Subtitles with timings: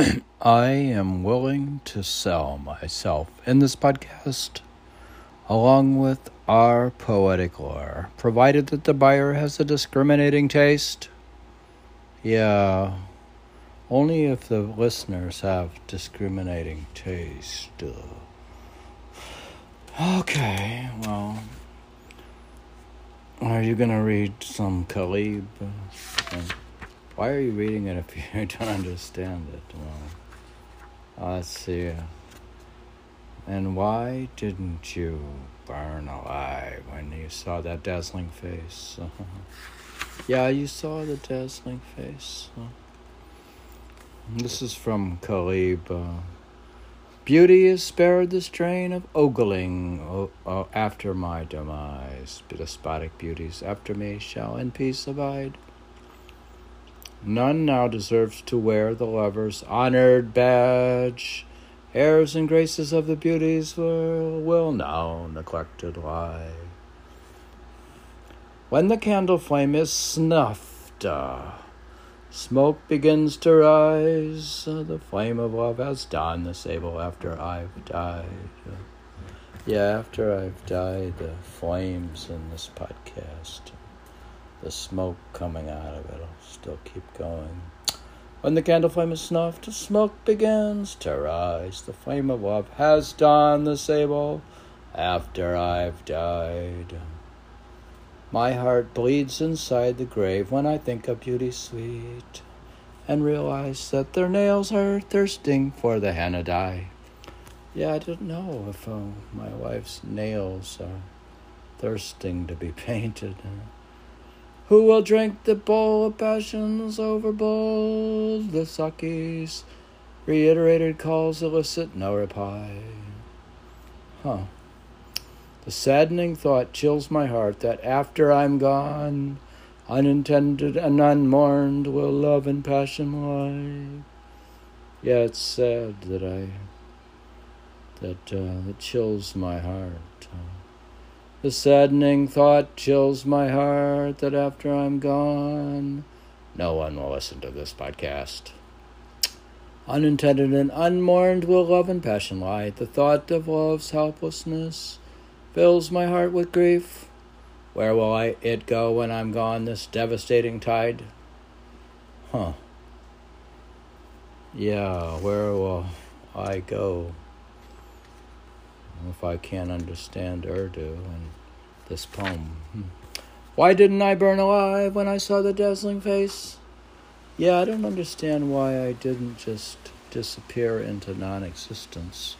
[0.40, 4.60] I am willing to sell myself in this podcast
[5.48, 11.08] along with our poetic lore, provided that the buyer has a discriminating taste.
[12.22, 12.98] Yeah,
[13.90, 17.70] only if the listeners have discriminating taste.
[20.00, 21.42] Okay, well,
[23.40, 25.46] are you gonna read some Ghalib?
[27.20, 29.76] Why are you reading it if you don't understand it?
[31.18, 31.92] Well, let's see.
[33.46, 35.20] And why didn't you
[35.66, 38.98] burn alive when you saw that dazzling face?
[40.28, 42.48] yeah, you saw the dazzling face.
[44.34, 45.90] This is from Ghalib.
[45.90, 46.22] Uh,
[47.26, 52.42] Beauty is spared the strain of ogling oh, oh, after my demise.
[52.48, 55.58] Despotic beauties after me shall in peace abide.
[57.22, 61.44] None now deserves to wear the lover's honored badge.
[61.92, 66.52] Airs and graces of the beauties will, now neglected lie.
[68.70, 71.50] When the candle flame is snuffed, uh,
[72.30, 74.66] smoke begins to rise.
[74.66, 78.48] Uh, the flame of love has done the sable after I've died.
[78.64, 78.76] Uh,
[79.66, 83.72] yeah, after I've died, the flames in this podcast
[84.62, 87.62] the smoke coming out of it will still keep going.
[88.40, 91.82] When the candle flame is snuffed, the smoke begins to rise.
[91.82, 94.42] The flame of love has done the sable
[94.94, 96.98] after I've died.
[98.32, 102.42] My heart bleeds inside the grave when I think of beauty sweet
[103.08, 106.88] and realize that their nails are thirsting for the henna dye.
[107.74, 109.00] Yeah, I don't know if uh,
[109.32, 111.02] my wife's nails are
[111.78, 113.36] thirsting to be painted.
[114.70, 118.52] Who will drink the bowl of passions over bowls?
[118.52, 119.64] The sakis
[120.26, 122.78] reiterated calls elicit no reply.
[124.22, 124.44] Huh.
[125.64, 129.40] The saddening thought chills my heart that after I'm gone,
[129.88, 134.04] unintended and unmourned, will love and passion lie.
[135.02, 136.50] Yeah, it's sad that I
[138.00, 139.98] that uh, that chills my heart.
[141.42, 146.04] The saddening thought chills my heart that after I'm gone,
[146.54, 148.50] no one will listen to this podcast.
[149.88, 152.68] Unintended and unmourned will love and passion lie.
[152.68, 154.98] The thought of love's helplessness
[155.54, 157.08] fills my heart with grief.
[157.72, 161.04] Where will I, it go when I'm gone, this devastating tide?
[162.32, 162.52] Huh.
[164.52, 165.86] Yeah, where will
[166.34, 167.14] I go?
[169.08, 171.30] If I can't understand Urdu and
[171.88, 172.56] this poem.
[172.72, 172.82] Hmm.
[173.54, 176.56] Why didn't I burn alive when I saw the dazzling face?
[177.36, 179.78] Yeah, I don't understand why I didn't just
[180.10, 182.36] disappear into non existence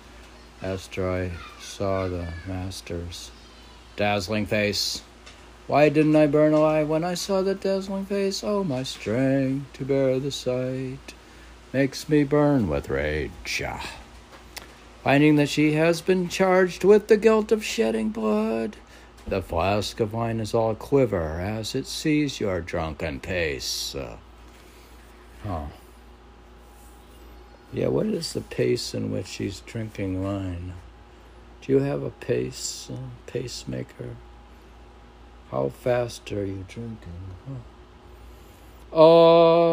[0.63, 3.31] after I saw the Master's
[3.97, 5.03] dazzling face.
[5.67, 8.43] Why didn't I burn alive when I saw the dazzling face?
[8.43, 11.15] Oh, my strength to bear the sight
[11.73, 13.63] makes me burn with rage.
[13.65, 14.00] Ah.
[15.03, 18.77] Finding that she has been charged with the guilt of shedding blood,
[19.27, 23.95] the flask of wine is all quiver as it sees your drunken pace.
[23.95, 24.17] Uh,
[25.45, 25.67] huh.
[27.73, 30.73] Yeah, what is the pace in which she's drinking wine?
[31.63, 32.97] Do you have a pace, uh,
[33.27, 34.17] pacemaker?
[35.51, 37.35] How fast are you drinking?
[37.47, 37.55] Huh?
[38.93, 39.70] Oh,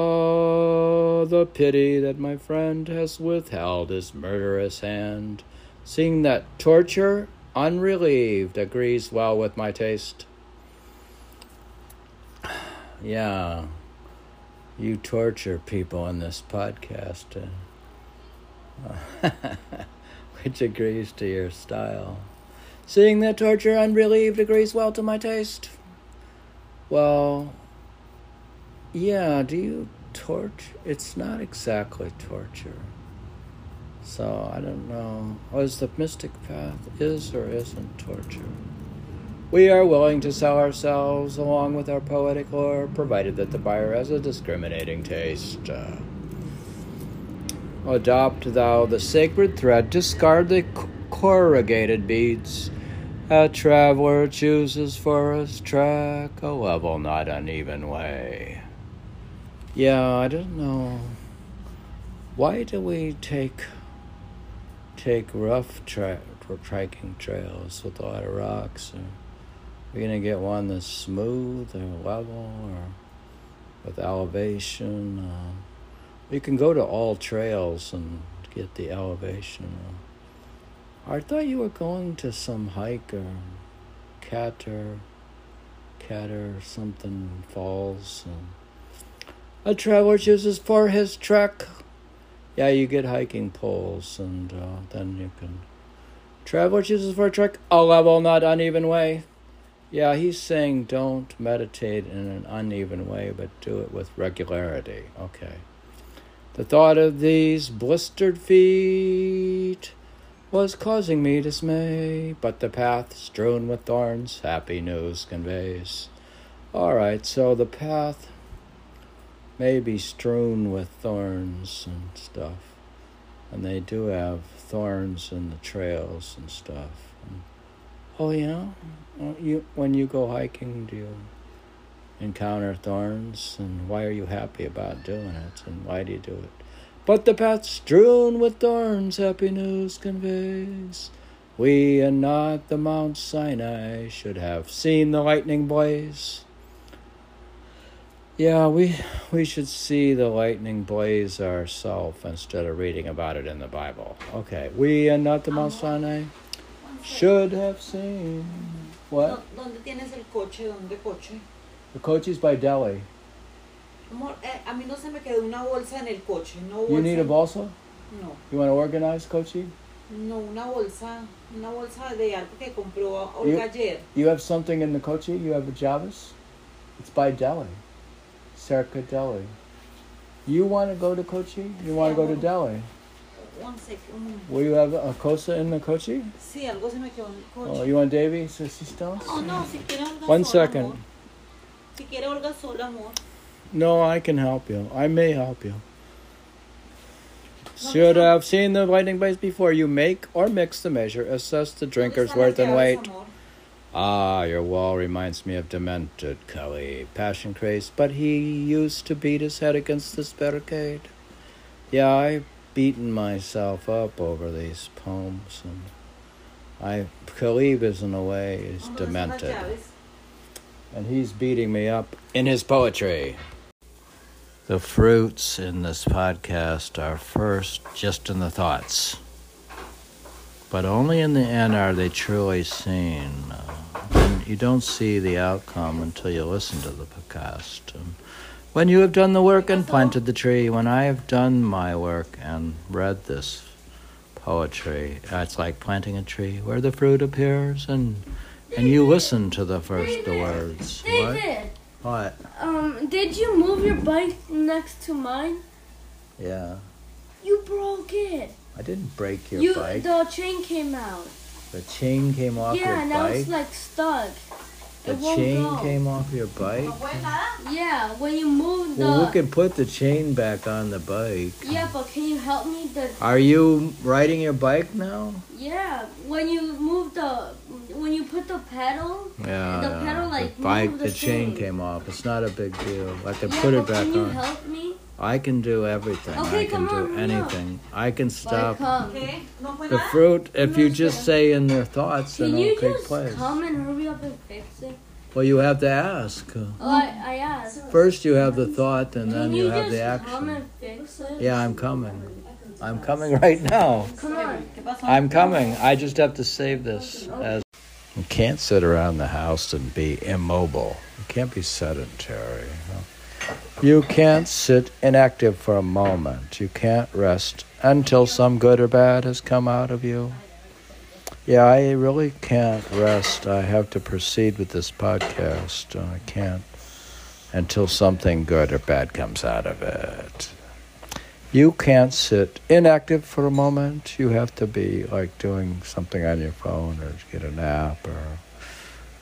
[1.28, 5.44] the pity that my friend has withheld his murderous hand,
[5.84, 10.26] seeing that torture, unrelieved, agrees well with my taste.
[13.04, 13.68] Yeah,
[14.80, 17.48] you torture people in this podcast,
[19.24, 19.30] uh,
[20.42, 22.18] which agrees to your style.
[22.88, 25.70] Seeing that torture unrelieved agrees well to my taste.
[26.90, 27.54] Well,
[28.94, 30.78] yeah, do you torture?
[30.84, 32.82] It's not exactly torture.
[34.04, 35.38] So I don't know.
[35.52, 38.50] Was the mystic path is or isn't torture?
[39.52, 43.94] We are willing to sell ourselves along with our poetic lore, provided that the buyer
[43.96, 45.70] has a discriminating taste.
[45.70, 45.98] Uh,
[47.88, 50.66] adopt thou the sacred thread, discard the
[51.10, 52.72] corrugated beads.
[53.30, 58.62] A traveler chooses for his track a level, not uneven way.
[59.78, 61.00] Yeah, I don't know.
[62.36, 63.64] Why do we take
[64.96, 66.20] take rough tra-
[66.64, 68.92] trekking trails with a lot of rocks?
[68.96, 69.02] Or
[69.94, 72.86] we gonna get one that's smooth or level or
[73.86, 75.20] with elevation?
[75.20, 75.52] Uh,
[76.32, 79.78] You can go to all trails and get the elevation.
[81.06, 83.38] I thought you were going to some hike or
[84.22, 84.98] Catter,
[86.00, 88.24] Catter something falls.
[88.26, 88.57] And
[89.68, 91.68] a traveler chooses for his trek.
[92.56, 95.60] Yeah, you get hiking poles, and uh, then you can.
[96.46, 99.24] Traveler chooses for a trek a level, not uneven way.
[99.92, 105.04] Yeah, he's saying don't meditate in an uneven way, but do it with regularity.
[105.20, 105.56] Okay.
[106.54, 109.92] The thought of these blistered feet
[110.50, 116.08] was causing me dismay, but the path strewn with thorns happy news conveys.
[116.74, 118.30] All right, so the path
[119.60, 122.76] may be strewn with thorns and stuff,
[123.52, 127.14] and they do have thorns in the trails and stuff.
[127.28, 127.42] And,
[128.20, 128.68] oh yeah,
[129.40, 131.16] you when you go hiking, do you
[132.20, 136.34] encounter thorns, and why are you happy about doing it, and why do you do
[136.34, 136.50] it?
[137.06, 141.10] But the path strewn with thorns, happy news conveys.
[141.58, 146.44] We and not the Mount Sinai should have seen the lightning blaze.
[148.38, 148.96] Yeah, we
[149.32, 154.16] we should see the lightning blaze ourselves instead of reading about it in the Bible.
[154.34, 156.24] Okay, we and not the Mount Sinai
[157.04, 158.46] should have seen
[159.10, 159.42] what?
[159.56, 160.66] ¿Dónde tienes el coche?
[160.68, 161.40] ¿Dónde coche?
[161.94, 163.02] The coach is by Delhi.
[164.12, 166.60] Amor, eh, a mí no se me quedó una bolsa en el coche.
[166.70, 167.60] No You need a bolsa.
[167.62, 167.72] bolsa?
[168.22, 169.66] No, You want to organize, Coachy?
[170.12, 171.26] no, una bolsa.
[171.56, 174.00] Una bolsa de algo que compró Olga ayer.
[174.16, 175.34] You have something in the Kochi?
[175.38, 176.34] You have a Javis?
[177.00, 177.68] It's by Delhi.
[178.68, 179.46] Circa Delhi.
[180.46, 181.72] You want to go to Kochi?
[181.86, 182.82] You want to go to Delhi?
[183.62, 184.42] One second.
[184.50, 186.22] Will you have a Kosa in the Kochi?
[186.38, 189.24] Sí, algo se me quedó en el Oh, you want Davy's assistance?
[189.28, 190.86] Oh, no, si quiere Olga One sola, second.
[190.86, 190.98] amor.
[191.96, 193.12] Si quiere Olga sola, amor.
[193.72, 194.90] No, I can help you.
[194.94, 195.74] I may help you.
[197.78, 201.24] Should have seen the lightning blaze before you make or mix the measure.
[201.24, 203.08] Assess the drinker's worth and weight.
[203.08, 203.27] amor?
[203.94, 209.42] Ah, your wall reminds me of demented Kelly, passion crazed, but he used to beat
[209.42, 211.02] his head against this barricade.
[211.90, 215.82] Yeah, I've beaten myself up over these poems, and
[216.80, 217.08] I
[217.40, 219.78] Ghalib is in a way is ¿Dónde están las demented,
[220.96, 223.36] and he's beating me up in his poetry.
[224.68, 229.18] The fruits in this podcast are first just in the thoughts,
[230.70, 233.56] but only in the end are they truly seen.
[234.48, 237.94] You don't see the outcome until you listen to the podcast.
[237.94, 238.16] And
[238.72, 241.98] when you have done the work and planted the tree, when I have done my
[241.98, 243.68] work and read this
[244.36, 248.16] poetry, it's like planting a tree where the fruit appears, and
[248.78, 251.02] and you listen to the first the words.
[251.02, 251.12] What?
[251.34, 251.70] David,
[252.02, 252.36] What?
[252.62, 255.58] um, did you move your bike next to mine?
[256.40, 256.78] Yeah.
[257.44, 258.52] You broke it.
[258.78, 260.04] I didn't break your you bike.
[260.04, 261.28] the chain came out.
[261.72, 263.36] The chain came off yeah, your now bike.
[263.36, 264.30] it's like stuck.
[265.04, 266.90] the it chain came off your bike.
[267.70, 269.04] Yeah, when you move the.
[269.04, 271.54] Well, we can put the chain back on the bike.
[271.66, 272.88] Yeah, but can you help me?
[272.88, 275.34] The Are you riding your bike now?
[275.58, 277.54] yeah, when you move the
[277.94, 279.32] when you put the pedal.
[279.40, 279.82] Yeah.
[279.82, 282.08] The pedal, like, the bike, the, the chain came off.
[282.08, 283.16] It's not a big deal.
[283.26, 284.32] I can yeah, put it back can you on.
[284.32, 284.96] help me?
[285.20, 286.38] I can do everything.
[286.40, 287.20] Okay, I can do on, hurry up.
[287.54, 287.80] anything.
[287.92, 288.78] I can stop.
[288.78, 289.12] come.
[289.14, 289.42] ¿Qué?
[289.62, 292.94] ¿No fue The fruit, if you just say in their thoughts, then it'll you take
[292.98, 293.34] just place.
[293.36, 294.96] come and hurry up and fix it?
[295.34, 296.52] Well, you have to ask.
[296.56, 297.90] Oh, I, I asked.
[297.92, 300.64] First, you have the thought, and then you you have the just come action.
[300.64, 301.42] and fix it?
[301.42, 302.44] Yeah, I'm coming.
[302.80, 304.06] I'm coming right now.
[304.18, 304.68] Come on.
[305.02, 305.76] I'm coming.
[305.78, 307.64] I just have to save this as.
[308.16, 310.98] You can't sit around the house and be immobile.
[311.20, 312.68] You can't be sedentary.
[313.82, 316.60] You can't sit inactive for a moment.
[316.60, 320.34] You can't rest until some good or bad has come out of you.
[321.46, 323.46] Yeah, I really can't rest.
[323.46, 325.96] I have to proceed with this podcast.
[325.96, 326.64] I can't
[327.54, 330.50] until something good or bad comes out of it.
[331.52, 334.20] You can't sit inactive for a moment.
[334.20, 338.40] You have to be like doing something on your phone or get a nap or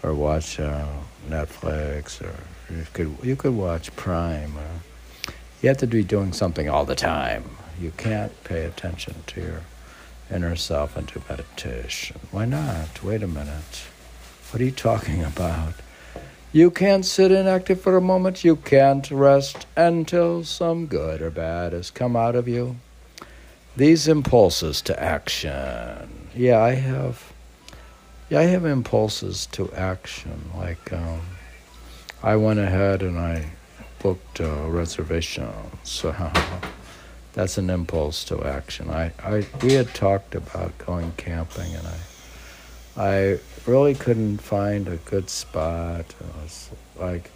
[0.05, 0.85] or watch uh,
[1.27, 2.35] Netflix or
[2.73, 4.57] you could you could watch Prime.
[4.57, 5.31] Or,
[5.61, 7.43] you have to be doing something all the time.
[7.79, 9.61] You can't pay attention to your
[10.31, 12.19] inner self and do meditation.
[12.31, 13.03] Why not?
[13.03, 13.87] Wait a minute.
[14.51, 15.73] What are you talking about?
[16.53, 18.43] You can't sit inactive for a moment.
[18.45, 22.77] You can't rest until some good or bad has come out of you.
[23.75, 26.29] These impulses to action.
[26.33, 27.33] Yeah, I have.
[28.29, 30.49] Yeah, I have impulses to action.
[30.55, 31.21] Like, um,
[32.23, 33.45] I went ahead and I
[33.99, 35.47] booked a reservation.
[35.83, 36.11] So
[37.33, 38.89] That's an impulse to action.
[38.89, 41.97] I, I we had talked about going camping, and I
[42.97, 46.05] I really couldn't find a good spot.
[46.19, 47.29] It was like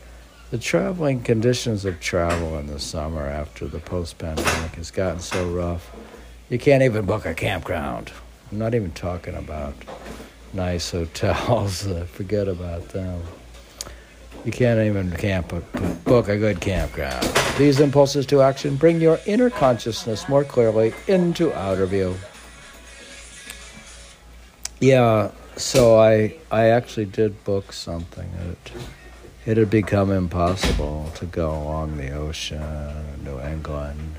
[0.52, 5.92] the traveling conditions of travel in the summer after the post-pandemic has gotten so rough.
[6.50, 8.12] You can't even book a campground.
[8.52, 9.76] I'm not even talking about
[10.54, 11.88] nice hotels.
[12.12, 13.22] Forget about them.
[14.46, 15.54] You can't even camp
[16.06, 17.26] book a good campground.
[17.58, 22.16] These impulses to action bring your inner consciousness more clearly into outer view.
[24.80, 28.30] Yeah, so I I actually did book something.
[28.50, 28.72] It
[29.46, 34.16] it had become impossible to go along the ocean, New England.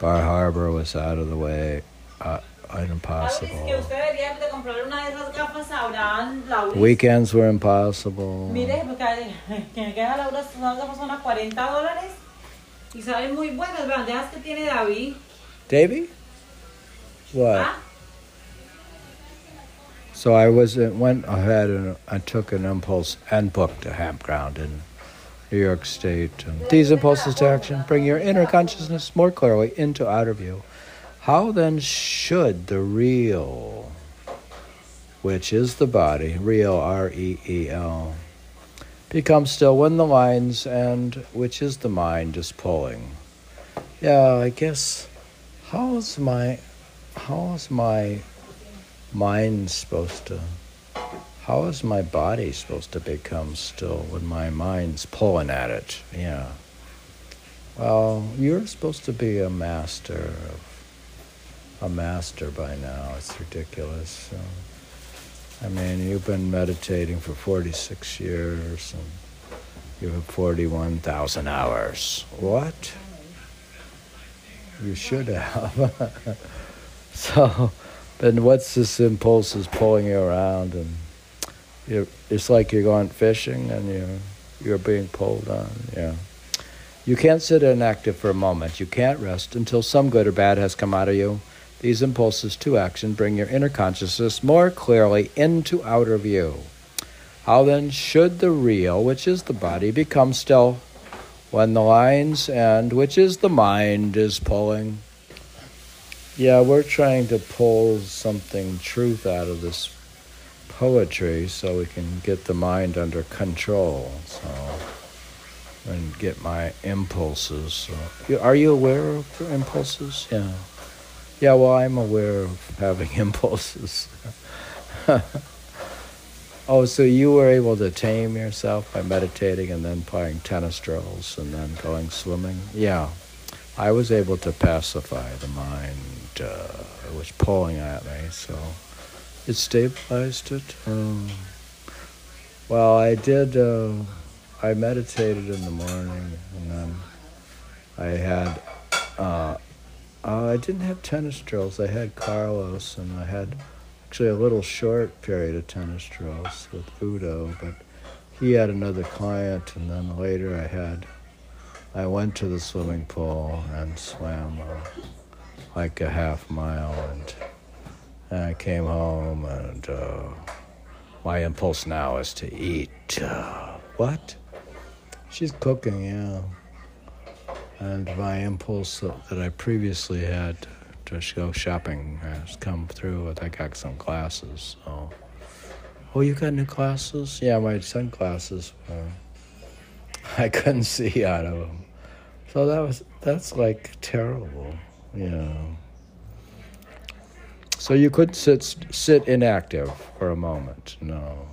[0.00, 1.82] Bar Harbor was out of the way.
[2.20, 2.40] Uh,
[2.90, 3.82] impossible.
[6.76, 8.50] Weekends were impossible.
[8.52, 8.82] Mire,
[9.74, 12.12] que queda Laura unas gafas son a 40 dólares
[12.94, 13.86] y salen muy buenas.
[13.88, 15.14] Bandejas que tiene David.
[15.68, 16.08] Davy?
[17.32, 17.58] What?
[17.60, 17.78] Ah,
[20.18, 24.58] So I was uh, went ahead and I took an impulse and booked a campground
[24.58, 24.82] in
[25.52, 26.44] New York State.
[26.44, 30.64] And these impulses to action bring your inner consciousness more clearly into outer view.
[31.20, 33.92] How then should the real,
[35.20, 38.14] which is the body, real R E E L,
[39.10, 43.10] become still when the lines and which is the mind is pulling?
[44.00, 45.08] Yeah, I guess.
[45.68, 46.60] How is my,
[47.14, 48.20] how is my
[49.12, 50.40] mind supposed to?
[51.42, 56.00] How is my body supposed to become still when my mind's pulling at it?
[56.14, 56.52] Yeah.
[57.78, 60.67] Well, you're supposed to be a master of
[61.80, 63.14] a master by now.
[63.16, 64.30] It's ridiculous.
[64.30, 69.04] So, I mean, you've been meditating for 46 years and
[70.00, 72.24] you have 41,000 hours.
[72.38, 72.92] What?
[74.82, 76.38] You should have.
[77.12, 77.72] so,
[78.18, 80.96] then what's this impulse is pulling you around and
[82.30, 84.18] it's like you're going fishing and you're,
[84.62, 85.70] you're being pulled on.
[85.96, 86.14] Yeah.
[87.06, 88.80] You can't sit inactive for a moment.
[88.80, 91.40] You can't rest until some good or bad has come out of you.
[91.80, 96.54] These impulses to action bring your inner consciousness more clearly into outer view.
[97.44, 100.78] How then should the real, which is the body, become still
[101.50, 104.98] when the lines end, which is the mind, is pulling?
[106.36, 109.94] Yeah, we're trying to pull something truth out of this
[110.68, 114.12] poetry so we can get the mind under control.
[114.26, 114.48] So
[115.88, 117.88] and get my impulses.
[118.40, 120.28] Are you aware of your impulses?
[120.30, 120.52] Yeah.
[121.40, 124.08] Yeah, well, I'm aware of having impulses.
[126.68, 131.38] oh, so you were able to tame yourself by meditating and then playing tennis drills
[131.38, 132.58] and then going swimming?
[132.74, 133.10] Yeah.
[133.76, 135.96] I was able to pacify the mind.
[136.40, 136.66] Uh,
[137.08, 138.58] it was pulling at me, so
[139.46, 140.74] it stabilized it.
[140.86, 141.28] Um,
[142.68, 143.56] well, I did.
[143.56, 143.92] Uh,
[144.60, 146.96] I meditated in the morning, and then
[147.96, 148.60] I had.
[149.16, 149.56] Uh,
[150.28, 151.80] uh, I didn't have tennis drills.
[151.80, 153.56] I had Carlos, and I had
[154.06, 157.74] actually a little short period of tennis drills with Udo, but
[158.38, 161.06] he had another client, and then later I had.
[161.94, 165.00] I went to the swimming pool and swam uh,
[165.74, 167.34] like a half mile, and,
[168.30, 170.24] and I came home, and uh,
[171.24, 173.22] my impulse now is to eat.
[173.22, 174.36] Uh, what?
[175.30, 176.42] She's cooking, yeah
[177.80, 180.66] and my impulse that I previously had
[181.06, 183.34] to go shopping has come through.
[183.40, 184.76] I got some glasses.
[184.84, 185.10] So.
[186.14, 187.40] Oh, you got new glasses?
[187.42, 188.72] Yeah, my sunglasses.
[188.88, 188.92] Uh,
[190.38, 191.84] I couldn't see out of them,
[192.52, 194.74] so that was that's like terrible,
[195.14, 195.76] you know.
[197.78, 200.96] So you could sit sit inactive for a moment.
[201.00, 201.46] No,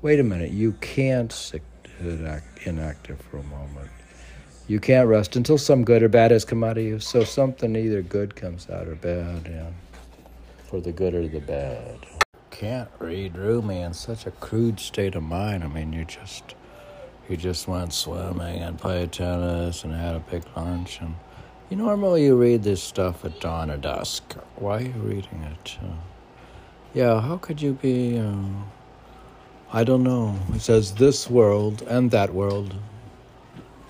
[0.00, 0.52] wait a minute.
[0.52, 1.62] You can't sit
[2.64, 3.90] inactive for a moment.
[4.72, 6.98] You can't rest until some good or bad has come out of you.
[6.98, 9.66] So something either good comes out or bad, yeah.
[10.64, 11.98] For the good or the bad.
[12.50, 15.62] Can't read Rumi in such a crude state of mind.
[15.62, 16.54] I mean, you just
[17.28, 21.16] you just went swimming and played tennis and had a big lunch and
[21.68, 24.32] you normally you read this stuff at dawn or dusk.
[24.56, 25.76] Why are you reading it?
[25.82, 25.88] Uh,
[26.94, 28.18] yeah, how could you be?
[28.18, 28.64] Uh,
[29.70, 30.38] I don't know.
[30.54, 32.74] It says this world and that world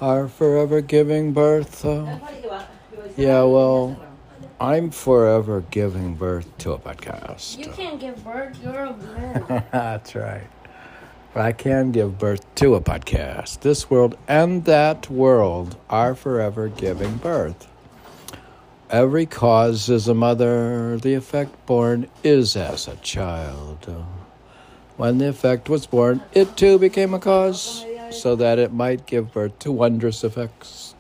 [0.03, 1.85] are forever giving birth.
[1.85, 2.19] Uh,
[3.17, 3.97] yeah, well,
[4.61, 7.59] I'm forever giving birth to a podcast.
[7.65, 9.65] You can't give birth, you're a man.
[9.73, 10.49] That's right.
[11.33, 13.61] But I can give birth to a podcast.
[13.61, 17.69] This world and that world are forever giving birth.
[18.91, 23.87] every cause is a mother, the effect born is as a child.
[24.99, 29.33] When the effect was born, it too became a cause, so that it might give
[29.33, 30.95] birth to wondrous effects.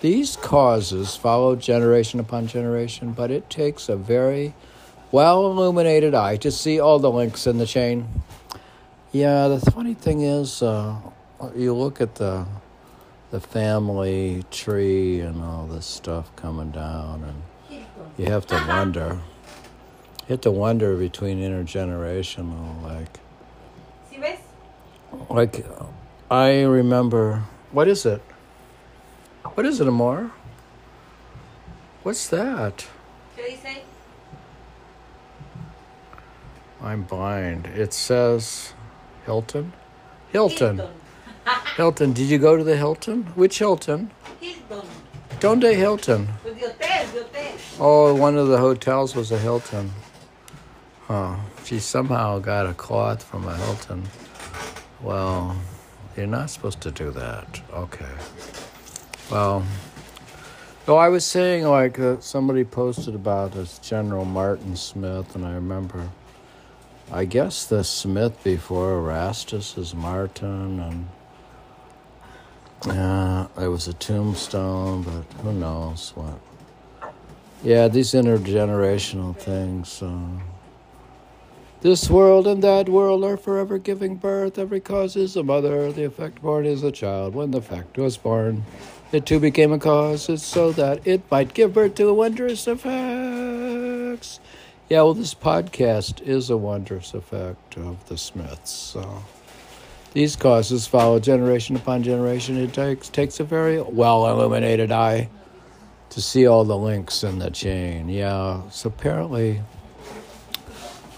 [0.00, 4.54] These causes follow generation upon generation, but it takes a very
[5.10, 8.08] well illuminated eye to see all the links in the chain.
[9.12, 10.96] Yeah, the funny thing is, uh,
[11.54, 12.46] you look at the
[13.30, 17.84] the family tree and all this stuff coming down, and
[18.18, 19.20] you have to wonder.
[20.22, 23.20] You have to wonder between intergenerational, like,
[25.30, 25.64] like
[26.32, 27.42] I remember.
[27.72, 28.22] What is it?
[29.52, 30.30] What is it, Amar?
[32.04, 32.86] What's that?
[33.36, 33.82] ¿Qué dice?
[36.80, 37.66] I'm blind.
[37.66, 38.72] It says
[39.26, 39.74] Hilton.
[40.32, 40.80] Hilton.
[41.76, 42.14] Hilton.
[42.14, 43.24] Did you go to the Hilton?
[43.34, 44.10] Which Hilton?
[44.40, 44.88] Hilton.
[45.38, 46.28] Donde Hilton?
[46.42, 47.52] Pues de hotel, de hotel.
[47.78, 49.92] Oh, one of the hotels was a Hilton.
[51.08, 51.36] Huh.
[51.66, 54.08] She somehow got a cloth from a Hilton.
[55.02, 55.58] Well,
[56.16, 57.60] you're not supposed to do that.
[57.72, 58.14] Okay.
[59.30, 59.64] Well,
[60.86, 65.54] no, I was saying like uh, somebody posted about this General Martin Smith, and I
[65.54, 66.08] remember.
[67.10, 71.08] I guess the Smith before Erastus is Martin, and
[72.86, 76.40] yeah, there was a tombstone, but who knows what.
[77.62, 80.02] Yeah, these intergenerational things.
[80.02, 80.40] Uh,
[81.82, 84.56] this world and that world are forever giving birth.
[84.56, 85.92] Every cause is a mother.
[85.92, 87.34] The effect born is a child.
[87.34, 88.64] When the fact was born,
[89.10, 90.28] it too became a cause.
[90.28, 94.38] It's so that it might give birth to wondrous effects.
[94.88, 98.70] Yeah, well, this podcast is a wondrous effect of the Smiths.
[98.70, 99.24] So.
[100.12, 102.58] These causes follow generation upon generation.
[102.58, 105.30] It takes takes a very well illuminated eye
[106.10, 108.10] to see all the links in the chain.
[108.10, 109.62] Yeah, so apparently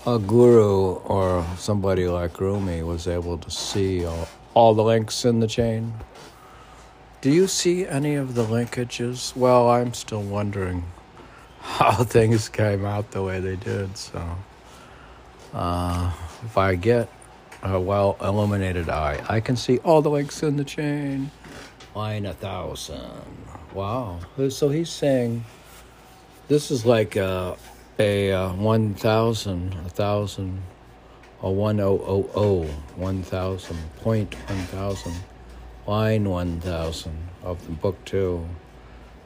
[0.07, 5.41] a guru or somebody like Rumi was able to see all, all the links in
[5.41, 5.95] the chain.
[7.23, 9.35] Do you see any of the linkages?
[9.35, 10.85] Well, I'm still wondering
[11.61, 13.97] how things came out the way they did.
[13.97, 14.23] So,
[15.55, 16.13] uh,
[16.45, 17.09] if I get
[17.63, 21.31] a well illuminated eye, I can see all the links in the chain.
[21.95, 23.23] Line a thousand.
[23.73, 24.19] Wow.
[24.51, 25.45] So he's saying
[26.49, 27.57] this is like a,
[27.99, 30.63] a, uh 1,000, a thousand,
[31.43, 35.15] a 1000, 1,000, point 1,000,
[35.87, 38.49] line 1,000 of the book two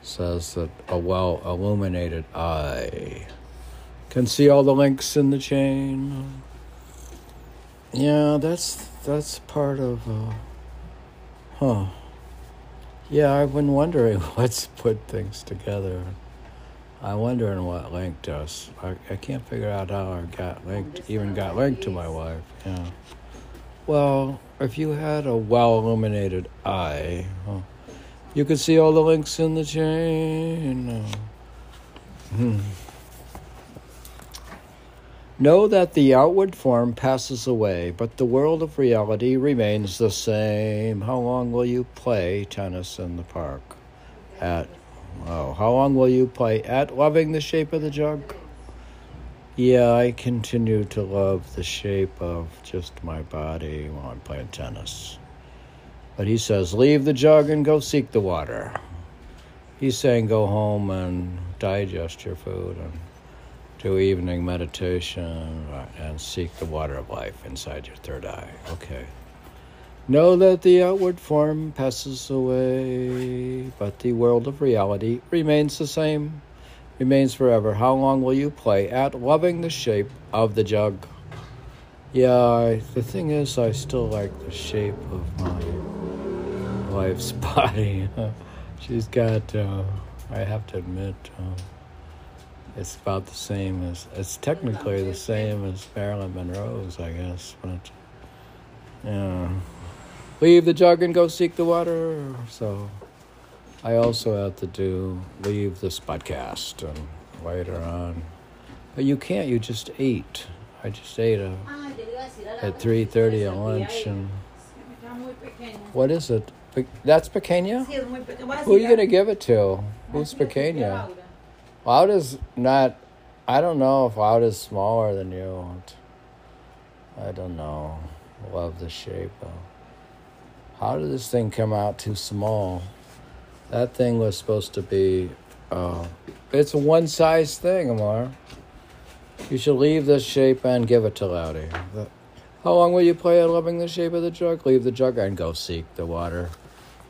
[0.03, 3.27] says that a well illuminated eye
[4.11, 6.43] can see all the links in the chain.
[7.93, 10.33] Yeah, that's that's part of uh
[11.57, 11.87] huh.
[13.11, 16.05] Yeah, I've been wondering what's put things together.
[17.01, 18.71] I'm wondering what linked us.
[18.83, 22.41] I, I can't figure out how I got linked, even got linked to my wife.
[22.67, 22.87] Yeah.
[23.87, 27.27] Well, if you had a well illuminated eye,
[28.35, 31.05] you could see all the links in the chain.
[32.35, 32.59] Hmm.
[35.39, 41.03] Know that the outward form passes away, but the world of reality remains the same.
[41.03, 43.63] How long will you play tennis in the park?
[44.41, 44.69] At
[45.27, 48.35] oh, how long will you play at loving the shape of the jug?
[49.57, 55.19] Yeah, I continue to love the shape of just my body while I'm playing tennis.
[56.17, 58.73] But he says, leave the jug and go seek the water.
[59.81, 62.93] He's saying, go home and digest your food and
[63.79, 65.67] do evening meditation
[65.99, 68.51] and seek the water of life inside your third eye.
[68.73, 69.07] Okay.
[70.11, 76.40] Know that the outward form passes away, but the world of reality remains the same,
[76.99, 77.75] remains forever.
[77.75, 81.07] How long will you play at loving the shape of the jug?
[82.14, 88.09] Yeah, I, the thing is, I still like the shape of my wife's body.
[88.81, 89.85] She's got, uh,
[90.31, 91.61] I have to admit, uh,
[92.79, 97.57] it's about the same as it's technically the same as Marilyn Monroe's, I guess.
[97.61, 97.90] But
[99.05, 99.51] yeah,
[100.40, 102.35] leave the jug and go seek the water.
[102.48, 102.90] So
[103.85, 107.09] I also have to do leave this podcast and
[107.44, 108.22] later on,
[108.94, 109.48] but you can't.
[109.48, 110.46] You just ate.
[110.83, 111.57] I just ate a,
[112.62, 114.29] at three thirty at lunch and
[115.92, 116.53] what is it?
[116.74, 117.87] Pe- That's pequeña.
[117.87, 118.64] Sí, es muy pequeño.
[118.64, 119.83] Who are you gonna give it to?
[120.12, 121.11] Who's pequeña?
[121.85, 122.96] Lauda's not.
[123.46, 125.83] I don't know if Lauda's smaller than you.
[127.20, 127.98] I don't know.
[128.53, 129.33] Love the shape.
[129.42, 129.48] Of,
[130.81, 132.83] how did this thing come out too small?
[133.71, 135.31] That thing was supposed to be
[135.71, 136.07] Uh,
[136.51, 138.31] it's a one size thing, Amar.
[139.51, 141.69] You should leave this shape and give it to Loudy.
[142.64, 144.64] How long will you play at loving the shape of the jug?
[144.64, 146.49] Leave the jug and go seek the water.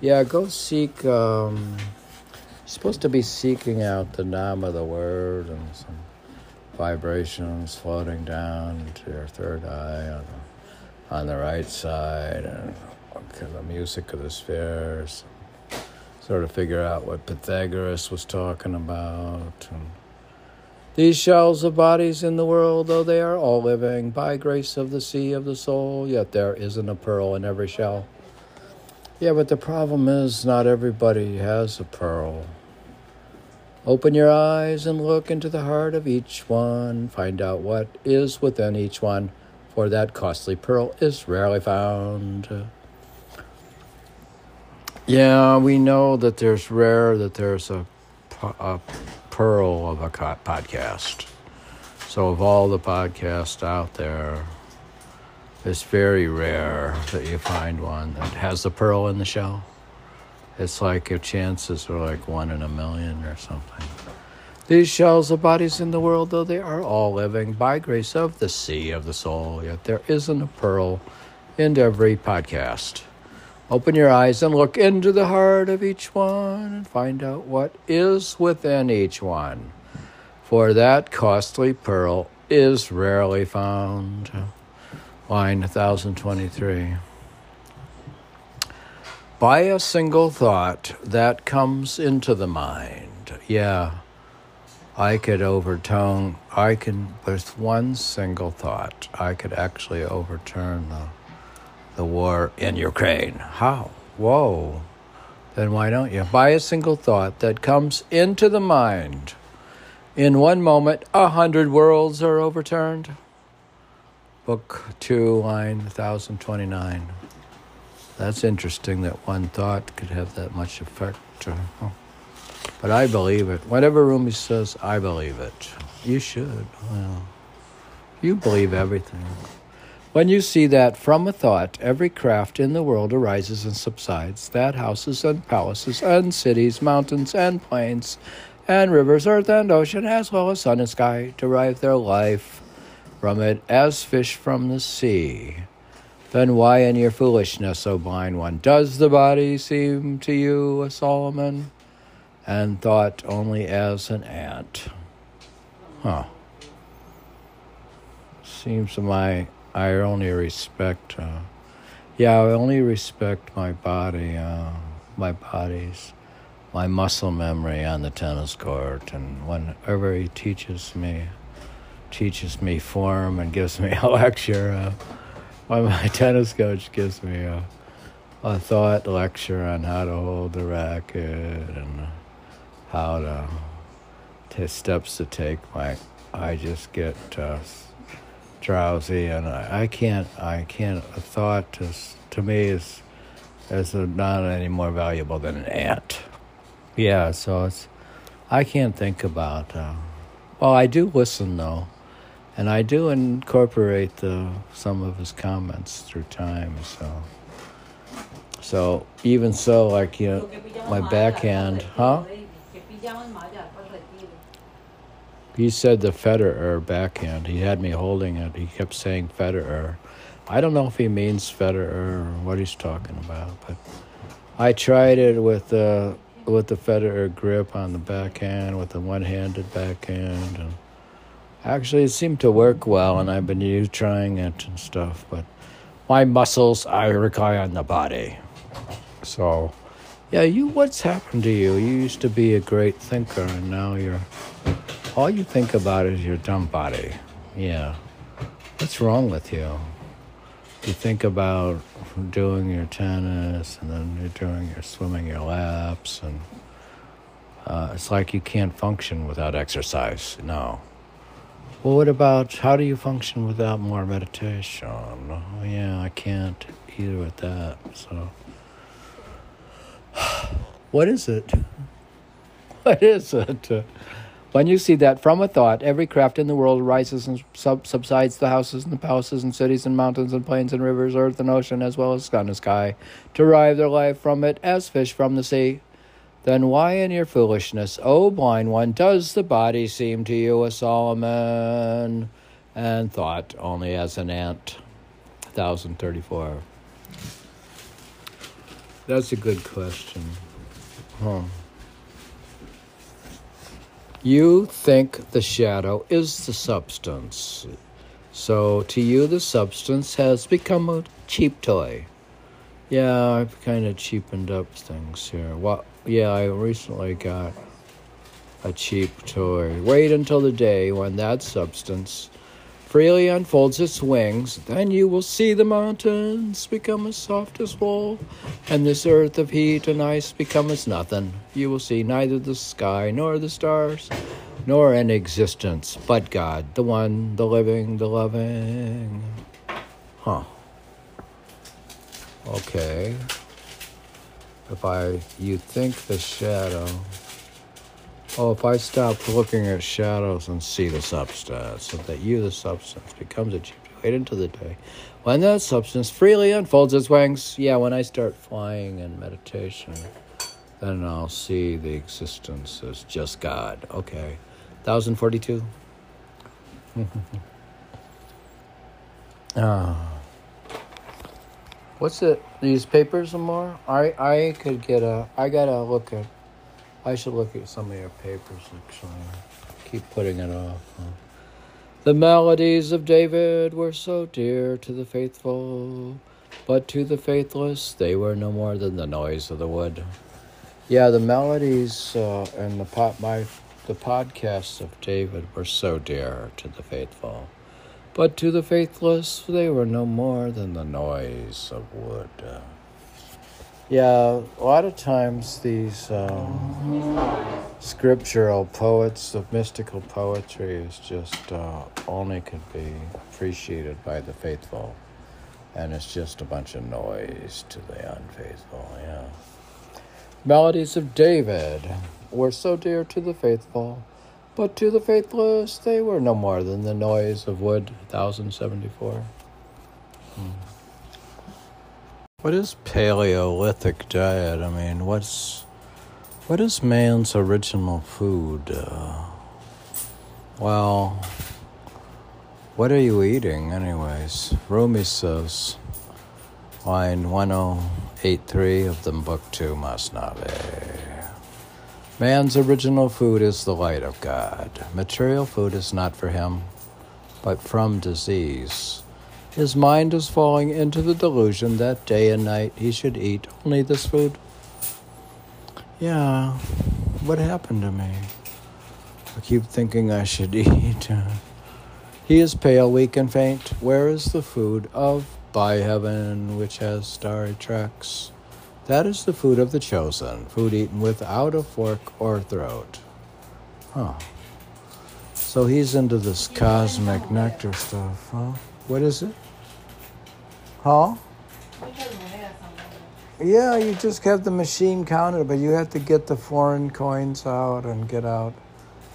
[0.00, 1.04] Yeah, go seek.
[1.04, 5.98] Um, you're supposed to be seeking out the name of the word and some
[6.76, 12.74] vibrations floating down to your third eye on the, on the right side and
[13.34, 15.24] okay, the music of the spheres.
[16.20, 19.68] Sort of figure out what Pythagoras was talking about.
[19.70, 19.90] And
[20.94, 24.90] these shells of bodies in the world, though they are all living by grace of
[24.90, 28.06] the sea of the soul, yet there isn't a pearl in every shell.
[29.20, 32.46] Yeah, but the problem is not everybody has a pearl.
[33.86, 37.08] Open your eyes and look into the heart of each one.
[37.08, 39.30] Find out what is within each one,
[39.74, 42.68] for that costly pearl is rarely found.
[45.09, 47.87] Yeah, we know that there's rare that there's a,
[48.42, 48.79] a
[49.31, 51.27] pearl of a podcast.
[52.09, 54.44] So, of all the podcasts out there,
[55.64, 59.64] it's very rare that you find one that has the pearl in the shell.
[60.59, 63.88] It's like your chances are like one in a million or something.
[64.66, 68.40] These shells of bodies in the world, though they are all living by grace of
[68.40, 71.01] the sea of the soul, yet there isn't a pearl
[71.57, 73.05] in every podcast.
[73.70, 77.74] Open your eyes and look into the heart of each one and find out what
[77.87, 79.72] is within each one.
[80.42, 84.31] For that costly pearl is rarely found.
[85.28, 86.94] Line 1023.
[89.38, 93.38] By a single thought that comes into the mind.
[93.46, 93.98] Yeah,
[94.96, 101.09] I could overturn, I can, with one single thought, I could actually overturn the,
[101.98, 103.34] the war in Ukraine.
[103.34, 103.90] How?
[104.16, 104.82] Whoa.
[105.56, 106.22] Then why don't you?
[106.22, 109.34] By a single thought that comes into the mind.
[110.14, 113.16] In one moment, a hundred worlds are overturned.
[114.46, 117.08] Book 2, line 1029.
[118.16, 121.18] That's interesting that one thought could have that much effect.
[122.80, 123.61] But I believe it.
[123.66, 125.70] Whatever Rumi says, I believe it.
[126.04, 126.66] You should.
[126.92, 127.26] Well,
[128.22, 129.24] you believe everything.
[130.12, 134.49] When you see that from a thought every craft in the world arises and subsides,
[134.51, 138.16] that houses and palaces and cities, mountains and plains,
[138.66, 142.62] and rivers, earth and ocean, as well as sun and sky, derive their life
[143.21, 145.57] from it as fish from the sea.
[146.31, 150.90] Then why in your foolishness, O blind one, does the body seem to you a
[150.90, 151.71] Solomon,
[152.47, 154.88] and thought only as an ant?
[156.03, 156.25] Huh.
[158.42, 161.18] Seems to my I only respect.
[161.18, 161.40] Uh,
[162.16, 164.70] yeah, I only respect my body, uh,
[165.16, 166.12] my body's,
[166.74, 171.28] my muscle memory on the tennis court, and whenever he teaches me,
[172.11, 174.72] teaches me form and gives me a lecture.
[174.72, 174.92] Uh,
[175.68, 177.62] when my tennis coach gives me a,
[178.42, 182.07] a thought lecture on how to hold the racket and
[182.90, 183.48] how to,
[184.50, 185.96] to steps to take, my
[186.33, 187.59] I just get uh,
[188.68, 193.00] drowsy and I, I can't I can't a thought is to me is
[193.70, 196.20] is not any more valuable than an ant.
[196.94, 197.88] Yeah, so it's
[198.50, 199.74] I can't think about.
[199.74, 199.94] Uh,
[200.61, 201.87] well, I do listen though,
[202.59, 206.74] and I do incorporate the some of his comments through time.
[206.83, 207.22] So,
[208.61, 210.50] so even so, like you know,
[210.90, 212.24] my backhand, huh?
[215.59, 217.49] He said the Federer backhand.
[217.49, 218.55] He had me holding it.
[218.55, 219.97] He kept saying Federer.
[220.49, 223.77] I don't know if he means Federer or what he's talking about, but
[224.57, 229.75] I tried it with the with the Federer grip on the backhand, with the one-handed
[229.75, 230.75] backhand, and
[231.64, 233.18] actually it seemed to work well.
[233.18, 235.44] And I've been used trying it and stuff, but
[236.09, 238.38] my muscles I rely on the body.
[239.25, 239.73] So,
[240.31, 240.68] yeah, you.
[240.68, 241.75] What's happened to you?
[241.75, 244.21] You used to be a great thinker, and now you're
[245.16, 247.12] all you think about is your dumb body.
[247.57, 247.94] Yeah.
[248.79, 249.79] What's wrong with you?
[250.87, 251.81] You think about
[252.31, 256.40] doing your tennis and then you're doing your swimming your laps and
[257.66, 260.38] uh, it's like you can't function without exercise.
[260.42, 260.81] No.
[261.83, 264.88] Well, what about how do you function without more meditation?
[264.88, 266.64] Oh, yeah, I can't
[266.97, 267.79] either with that.
[267.94, 268.31] So,
[270.90, 271.53] what is it?
[272.85, 273.85] What is it?
[274.59, 277.87] When you see that from a thought, every craft in the world rises and sub-
[277.87, 281.38] subsides the houses and the palaces and cities and mountains and plains and rivers, earth
[281.38, 282.97] and ocean, as well as sun and sky,
[283.35, 285.81] derive their life from it as fish from the sea.
[286.42, 290.73] Then why in your foolishness, O blind one, does the body seem to you a
[290.73, 292.29] Solomon,
[292.75, 294.79] and thought only as an ant?
[295.55, 296.59] 1034.
[299.07, 300.25] That's a good question.
[301.23, 301.42] Huh.
[304.22, 307.68] You think the shadow is the substance.
[308.33, 312.07] So to you, the substance has become a cheap toy.
[312.90, 315.54] Yeah, I've kind of cheapened up things here.
[315.57, 315.85] What?
[316.04, 317.52] Yeah, I recently got
[318.64, 319.81] a cheap toy.
[319.83, 322.28] Wait until the day when that substance
[322.88, 328.18] freely unfolds its wings, then you will see the mountains become as soft as wool,
[328.70, 331.31] and this earth of heat and ice become as nothing.
[331.55, 334.09] You will see neither the sky nor the stars,
[334.66, 339.22] nor an existence but God, the one, the living, the loving.
[340.20, 340.44] Huh.
[342.46, 343.14] Okay.
[344.70, 346.88] If I, you think the shadow.
[348.36, 352.50] Oh, if I stop looking at shadows and see the substance, so that you, the
[352.50, 353.60] substance, becomes a
[354.02, 354.76] wait until the day
[355.22, 357.58] when that substance freely unfolds its wings.
[357.58, 359.94] Yeah, when I start flying in meditation,
[360.80, 363.86] then I'll see the existence as just God.
[363.90, 364.38] Okay.
[364.84, 365.62] 1042.
[369.56, 370.20] Ah.
[371.98, 372.40] What's it?
[372.60, 373.76] These papers some more?
[373.88, 375.28] I I could get a.
[375.36, 376.26] I gotta look at.
[377.04, 378.62] I should look at some of your papers.
[378.87, 379.11] Actually,
[379.84, 380.80] keep putting it off.
[380.96, 381.04] Huh?
[382.04, 386.18] The melodies of David were so dear to the faithful,
[386.66, 390.04] but to the faithless they were no more than the noise of the wood.
[390.88, 393.44] Yeah, the melodies uh, and the pot my
[393.87, 397.48] the podcasts of David were so dear to the faithful.
[398.14, 402.28] But to the faithless, they were no more than the noise of wood.
[403.88, 407.18] Yeah, a lot of times these um,
[407.81, 414.94] scriptural poets of mystical poetry is just uh, only could be appreciated by the faithful,
[415.74, 418.98] and it's just a bunch of noise to the unfaithful.
[419.01, 419.24] Yeah,
[420.44, 421.81] melodies of David
[422.31, 424.03] were so dear to the faithful
[424.59, 427.90] but to the faithless, they were no more than the noise of wood.
[428.11, 429.22] 1074.
[430.35, 430.67] Hmm.
[432.42, 434.61] What is Paleolithic diet?
[434.61, 435.62] I mean, what's
[436.46, 438.70] what is man's original food?
[438.70, 439.24] Uh,
[440.61, 441.20] well,
[442.77, 444.55] what are you eating, anyways?
[444.68, 445.79] Rumi says,
[446.87, 451.27] line 1083 of the book 2, Masnavi.
[452.20, 454.87] Man's original food is the light of God.
[454.94, 456.62] Material food is not for him,
[457.42, 459.03] but from disease.
[459.52, 463.82] His mind is falling into the delusion that day and night he should eat only
[463.82, 464.38] this food.
[465.98, 466.52] Yeah,
[467.24, 468.12] what happened to me?
[469.37, 471.08] I keep thinking I should eat.
[472.26, 473.68] he is pale, weak, and faint.
[473.80, 478.30] Where is the food of by heaven which has starry tracks?
[478.87, 483.00] That is the food of the chosen, food eaten without a fork or throat.
[483.92, 484.14] Huh.
[485.34, 488.52] So he's into this cosmic nectar stuff, huh?
[488.88, 489.35] What is it?
[490.83, 491.14] Huh?
[493.40, 497.46] Yeah, you just have the machine counted, but you have to get the foreign coins
[497.46, 498.53] out and get out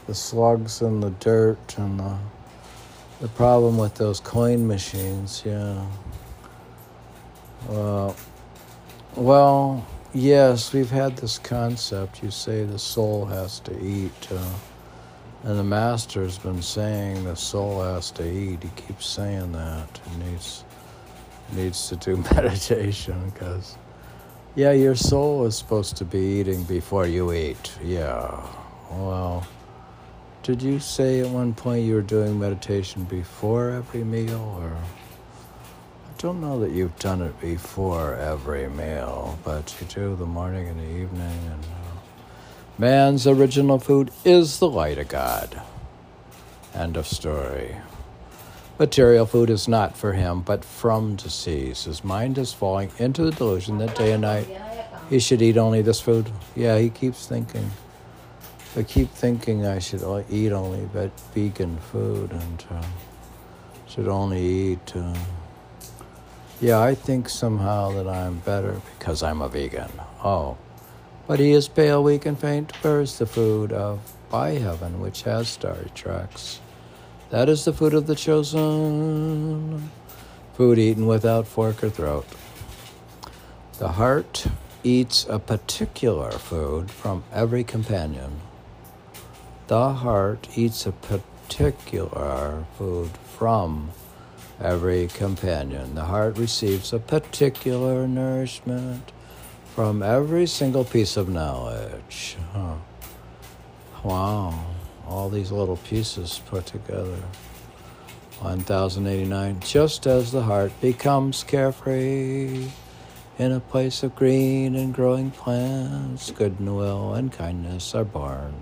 [0.07, 2.17] the slugs and the dirt and the
[3.19, 5.85] the problem with those coin machines, yeah.
[7.69, 8.17] Well,
[9.15, 12.21] well, yes, we've had this concept.
[12.21, 14.53] You say the soul has to eat, uh,
[15.43, 18.63] and the master's been saying the soul has to eat.
[18.63, 19.99] He keeps saying that.
[20.09, 20.63] He needs
[21.51, 23.77] needs to do meditation because,
[24.55, 27.77] yeah, your soul is supposed to be eating before you eat.
[27.83, 28.41] Yeah.
[28.89, 29.45] Well,
[30.43, 34.71] did you say at one point you were doing meditation before every meal, or?
[34.71, 40.69] I don't know that you've done it before every meal, but you do the morning
[40.69, 41.39] and the evening.
[41.51, 41.65] And
[42.77, 45.61] man's original food is the light of God.
[46.73, 47.77] End of story.
[48.79, 51.85] Material food is not for him, but from disease.
[51.85, 54.47] His mind is falling into the delusion that day and night
[55.09, 56.29] he should eat only this food.
[56.55, 57.69] Yeah, he keeps thinking.
[58.75, 62.83] I keep thinking I should eat only but vegan food and uh,
[63.87, 64.95] should only eat.
[64.95, 65.15] Uh,
[66.59, 69.91] yeah, I think somehow that I'm better because I'm a vegan.
[70.23, 70.57] Oh.
[71.25, 72.71] But he is pale, weak, and faint.
[72.83, 76.59] Where is the food of by heaven, which has starry tracks?
[77.29, 79.89] That is the food of the chosen,
[80.53, 82.25] food eaten without fork or throat.
[83.79, 84.47] The heart
[84.83, 88.41] eats a particular food from every companion.
[89.67, 93.91] The heart eats a particular food from
[94.59, 95.95] every companion.
[95.95, 99.11] The heart receives a particular nourishment
[99.75, 102.37] from every single piece of knowledge.
[102.53, 102.75] Huh.
[104.03, 104.65] Wow,
[105.07, 107.17] all these little pieces put together.
[108.39, 109.61] 1089.
[109.61, 112.67] Just as the heart becomes carefree
[113.39, 118.53] in a place of green and growing plants, goodwill and kindness are born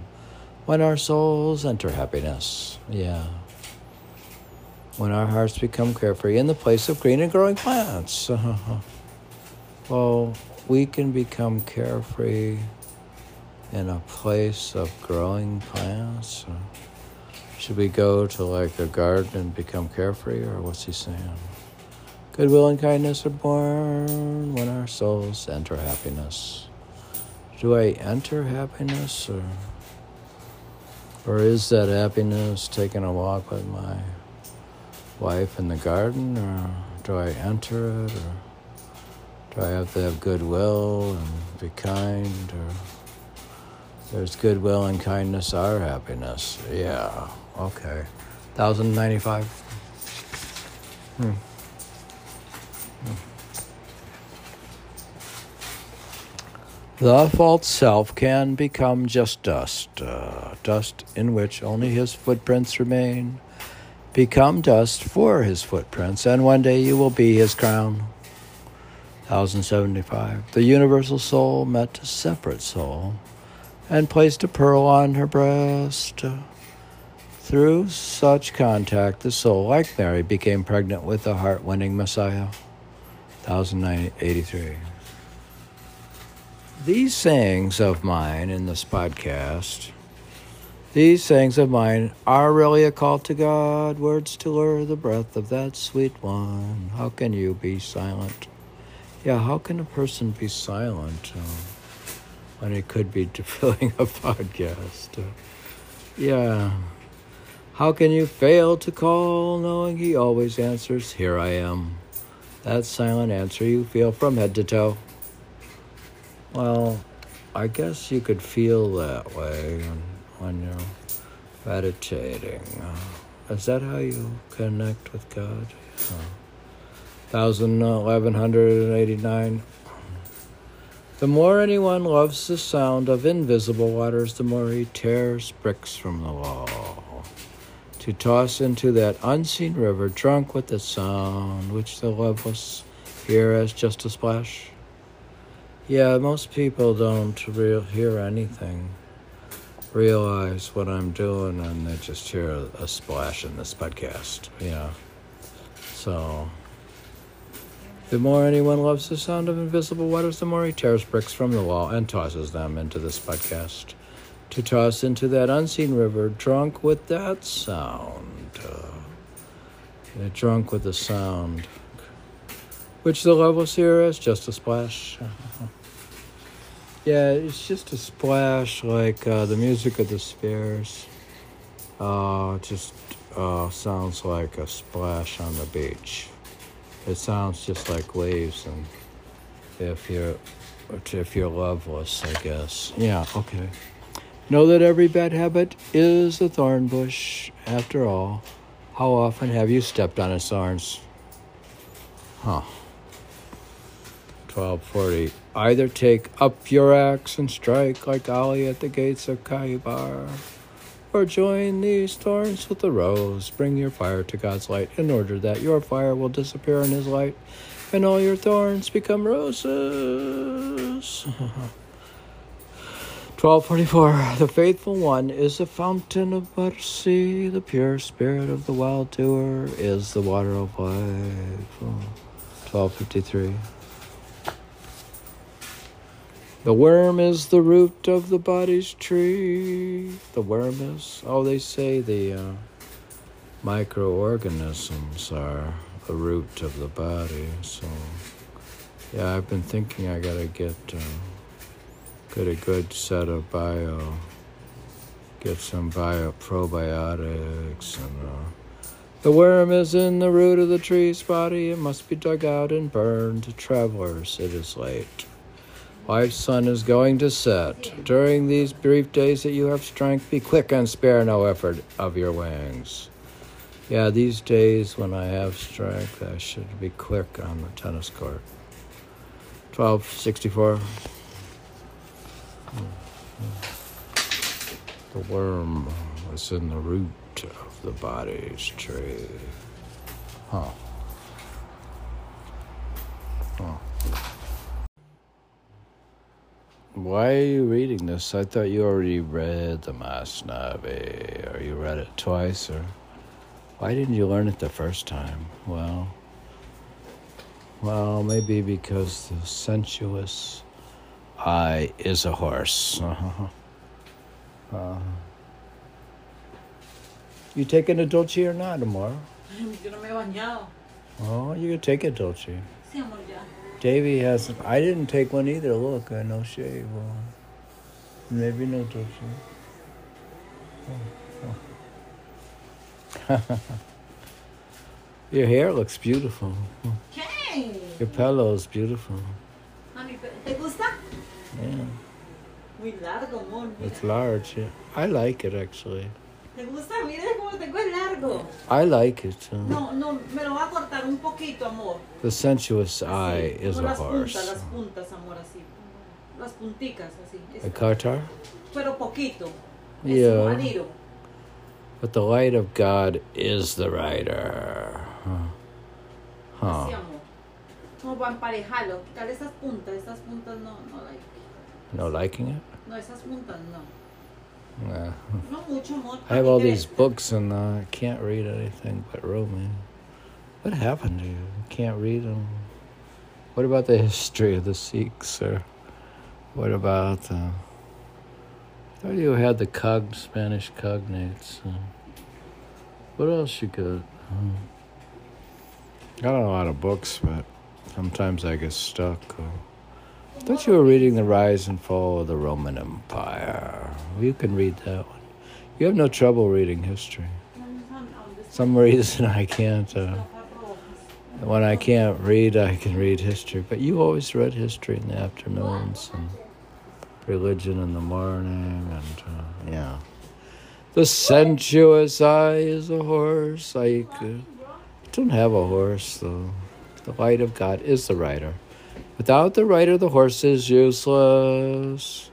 [0.66, 2.78] when our souls enter happiness.
[2.90, 3.26] Yeah.
[4.98, 8.30] When our hearts become carefree in the place of green and growing plants.
[9.90, 10.34] well,
[10.68, 12.60] we can become carefree
[13.72, 16.46] in a place of growing plants.
[17.58, 21.36] Should we go to like a garden and become carefree, or what's he saying?
[22.34, 26.68] Goodwill and kindness are born when our souls enter happiness.
[27.60, 29.44] Do I enter happiness, or,
[31.28, 33.98] or is that happiness taking a walk with my
[35.20, 36.72] wife in the garden, or
[37.04, 38.34] do I enter it, or
[39.54, 42.74] do I have to have goodwill and be kind, or
[44.12, 46.58] there's goodwill and kindness are happiness?
[46.72, 47.30] Yeah.
[47.58, 48.06] Okay.
[48.56, 49.46] 1095.
[51.18, 51.24] Hmm.
[51.24, 51.36] hmm.
[56.98, 63.42] The false self can become just dust, uh, dust in which only his footprints remain.
[64.14, 68.04] Become dust for his footprints, and one day you will be his crown.
[69.32, 70.52] 1075.
[70.52, 73.16] The universal soul met a separate soul
[73.90, 76.24] and placed a pearl on her breast.
[77.40, 82.48] Through such contact, the soul, like Mary, became pregnant with the heart winning Messiah.
[83.46, 84.76] 1083.
[86.86, 89.92] These sayings of mine in this podcast,
[90.94, 95.36] these sayings of mine are really a call to God, words to lure the breath
[95.36, 96.92] of that sweet one.
[96.96, 98.48] How can you be silent?
[99.24, 101.40] Yeah, how can a person be silent uh,
[102.60, 105.20] when it could be filling a podcast?
[105.20, 105.30] Uh,
[106.18, 106.72] yeah.
[107.74, 111.98] How can you fail to call, knowing he always answers, Here I am?
[112.64, 114.98] That silent answer you feel from head to toe.
[116.54, 117.00] Well,
[117.56, 119.84] I guess you could feel that way
[120.40, 120.88] when you're
[121.66, 122.62] meditating.
[122.82, 125.68] Uh, is that how you connect with God?
[125.98, 126.41] Uh,
[127.34, 129.64] 1189.
[131.20, 136.24] The more anyone loves the sound of invisible waters, the more he tears bricks from
[136.24, 137.24] the wall
[138.00, 142.84] to toss into that unseen river, drunk with the sound which the loveless
[143.28, 144.72] hear as just a splash.
[145.88, 148.90] Yeah, most people don't real hear anything,
[149.94, 154.50] realize what I'm doing, and they just hear a, a splash in this podcast.
[154.60, 154.90] Yeah.
[155.94, 156.50] So,
[158.12, 161.54] the more anyone loves the sound of invisible waters, the more he tears bricks from
[161.54, 163.94] the wall and tosses them into this podcast
[164.50, 168.60] to toss into that unseen river, drunk with that sound.
[168.68, 171.66] Uh, drunk with the sound,
[173.04, 175.18] which the levels hear is just a splash.
[177.06, 181.06] yeah, it's just a splash like uh, the music of the spheres.
[181.98, 182.94] Uh, just
[183.38, 186.28] uh, sounds like a splash on the beach.
[187.08, 188.86] It sounds just like waves, and
[189.80, 190.36] if you're
[190.92, 192.94] if you're loveless, I guess.
[192.98, 193.26] Yeah.
[193.36, 193.70] Okay.
[194.50, 197.52] Know that every bad habit is a thorn bush.
[197.66, 198.44] After all,
[198.96, 201.00] how often have you stepped on its thorns?
[202.42, 202.62] Huh.
[204.54, 205.32] 1240.
[205.56, 210.28] Either take up your axe and strike like Ali at the gates of Khaybar,
[211.14, 213.50] or join these thorns with the rose.
[213.50, 217.08] Bring your fire to God's light in order that your fire will disappear in His
[217.08, 217.38] light
[217.94, 221.26] and all your thorns become roses.
[223.42, 229.10] 1244 The faithful one is the fountain of mercy, the pure spirit of the wild
[229.10, 231.82] doer is the water of life.
[232.72, 233.81] 1253
[236.64, 240.12] The worm is the root of the body's tree.
[240.34, 242.52] The worm is, oh, they say the uh,
[243.64, 245.74] microorganisms are
[246.08, 247.48] the root of the body.
[247.62, 247.88] So,
[249.14, 250.76] yeah, I've been thinking I gotta get.
[250.94, 251.00] Uh,
[252.34, 254.18] get a good set of bio,
[255.42, 258.88] get some bio probiotics and uh,
[259.22, 261.70] the worm is in the root of the tree's body.
[261.70, 263.56] It must be dug out and burned.
[263.56, 265.26] Travelers, it is late.
[266.06, 267.94] White sun is going to set.
[268.04, 272.18] During these brief days that you have strength, be quick and spare no effort of
[272.18, 273.10] your wings.
[273.90, 278.42] Yeah, these days when I have strength, I should be quick on the tennis court.
[279.76, 280.80] 1264.
[285.14, 285.88] The worm
[286.34, 289.28] is in the root of the body's tree.
[290.50, 290.70] Huh.
[293.58, 293.91] Huh.
[297.04, 298.36] Why are you reading this?
[298.36, 302.86] I thought you already read the Masnavi, or you read it twice, or
[303.80, 305.48] why didn't you learn it the first time?
[305.66, 306.14] Well,
[307.82, 310.62] well, maybe because the sensuous
[311.40, 313.02] eye is a horse.
[313.12, 313.48] Uh-huh.
[314.78, 315.00] Uh,
[317.56, 319.20] you taking a Dolce or not tomorrow?
[319.58, 320.68] Yo no me he bañado.
[321.24, 322.62] Oh, you could take a Dolce.
[322.94, 323.40] Sí, amor, ya.
[323.82, 324.64] Davey hasn't.
[324.64, 325.74] I didn't take one either.
[325.74, 326.86] Look, I no shave.
[326.86, 327.02] Uh,
[328.30, 329.08] maybe no Dolce.
[330.88, 331.56] Oh,
[333.30, 333.70] oh.
[335.32, 336.54] Your hair looks beautiful.
[337.12, 338.00] ¿Qué?
[338.00, 339.18] Your pillow is beautiful.
[340.46, 340.86] ¿te gusta?
[341.62, 341.86] Yeah,
[342.80, 344.58] Muy largo, it's large.
[344.58, 344.70] Yeah.
[344.96, 346.10] I like it actually.
[346.56, 346.96] ¿Te gusta?
[347.06, 348.44] Mira cómo tengo el largo.
[348.70, 349.50] I like it.
[349.54, 351.98] uh, No, no, me lo va a cortar un poquito, amor.
[352.22, 354.34] The sensuous eye is a las horse.
[354.34, 355.60] puntas, las puntas, amor, así.
[356.40, 357.38] Las punticas, así.
[357.66, 358.22] A Qatar?
[358.74, 359.50] pero poquito.
[360.04, 360.56] Yeah.
[362.02, 365.00] But the light of God is the rider.
[365.24, 365.50] Huh.
[366.60, 366.66] Huh.
[366.68, 367.22] Así, amor.
[368.02, 369.04] Como para emparejarlo.
[369.06, 369.94] Quitarle esas puntas.
[369.94, 371.22] Estas puntas no, no, like.
[371.94, 372.62] No liking it?
[372.88, 373.80] No, esas puntas no.
[374.80, 375.12] Nah.
[375.52, 376.20] No mucho, amor.
[376.30, 379.76] I have all these books and uh, I can't read anything but Roman.
[380.62, 381.32] What happened to you?
[381.32, 382.48] You can't read them.
[383.54, 385.64] What about the history of the Sikhs, or
[386.54, 387.50] what about uh,
[388.96, 391.60] I thought you had the cog Spanish cognates.
[391.66, 391.72] Uh,
[393.18, 393.86] what else you got?
[393.86, 394.02] Uh,
[396.22, 397.44] got a lot of books, but
[397.94, 399.20] sometimes I get stuck.
[399.40, 399.44] Uh,
[400.42, 403.92] I thought you were reading The Rise and Fall of the Roman Empire.
[404.20, 405.20] You can read that one.
[405.78, 407.28] You have no trouble reading history.
[408.50, 409.96] Some reason I can't.
[409.96, 410.16] Uh,
[411.42, 413.64] when I can't read, I can read history.
[413.70, 416.28] But you always read history in the afternoons and
[417.28, 420.00] religion in the morning, and uh, yeah.
[420.96, 423.76] The sensuous eye is a horse.
[423.76, 424.40] I uh,
[425.12, 426.50] don't have a horse, though.
[427.04, 428.56] The light of God is the rider.
[429.22, 432.32] Without the rider, the horse is useless.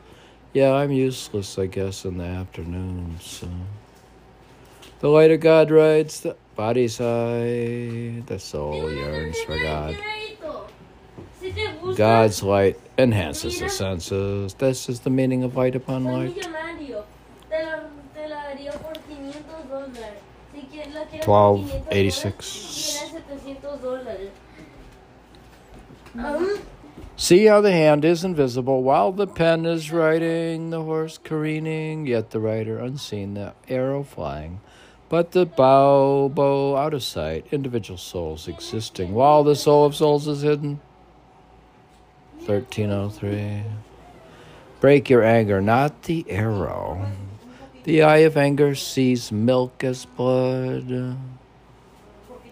[0.55, 3.47] Yeah, I'm useless, I guess, in the afternoon, So.
[5.01, 8.23] The light of God rides the body's eye.
[8.25, 9.99] The soul yearns for God.
[11.39, 14.55] Si te gusta, God's light enhances the senses.
[14.55, 16.37] This is the meaning of light upon soy light.
[16.37, 17.05] millonario.
[17.51, 17.83] Te la,
[18.15, 20.23] te la daría por 500 dólares.
[20.55, 22.99] Si quieres, la quieres Twelve por 500 eighty dólares, six.
[22.99, 24.31] Tienes 700 dólares.
[26.15, 26.59] Um,
[27.21, 32.31] See how the hand is invisible while the pen is writing, the horse careening, yet
[32.31, 34.61] the rider unseen, the arrow flying.
[35.09, 40.29] But the bow, bow out of sight, individual souls existing, while the soul of souls
[40.29, 40.81] is hidden.
[42.47, 43.65] 1303.
[44.79, 47.05] Break your anger, not the arrow.
[47.83, 51.19] The eye of anger sees milk as blood.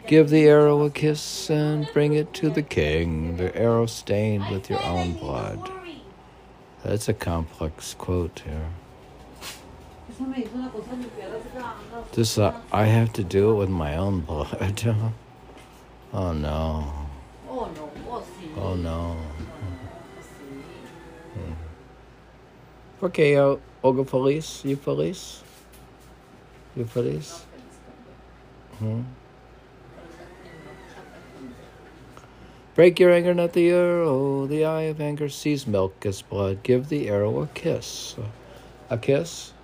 [0.06, 4.70] Give the arrow a kiss and bring it to the king, the arrow stained with
[4.70, 5.68] your own blood.
[6.84, 8.68] That's a complex quote here.
[10.08, 13.50] Eso me dijo una cosa, mi pierna se quedaba- This uh, I have to do
[13.50, 14.82] it with my own blood.
[16.12, 16.92] oh no.
[17.50, 17.90] Oh, no.
[18.08, 18.24] Oh.
[18.56, 19.16] Oh no.
[23.02, 25.42] Okay, uh, Olga Feliz, you Feliz?
[26.76, 27.44] You Feliz?
[28.78, 29.02] Hmm?
[32.76, 34.06] Break your anger, not the arrow.
[34.06, 36.62] Oh, the eye of anger sees milk as blood.
[36.62, 38.14] Give the arrow a kiss.
[38.90, 39.54] A kiss?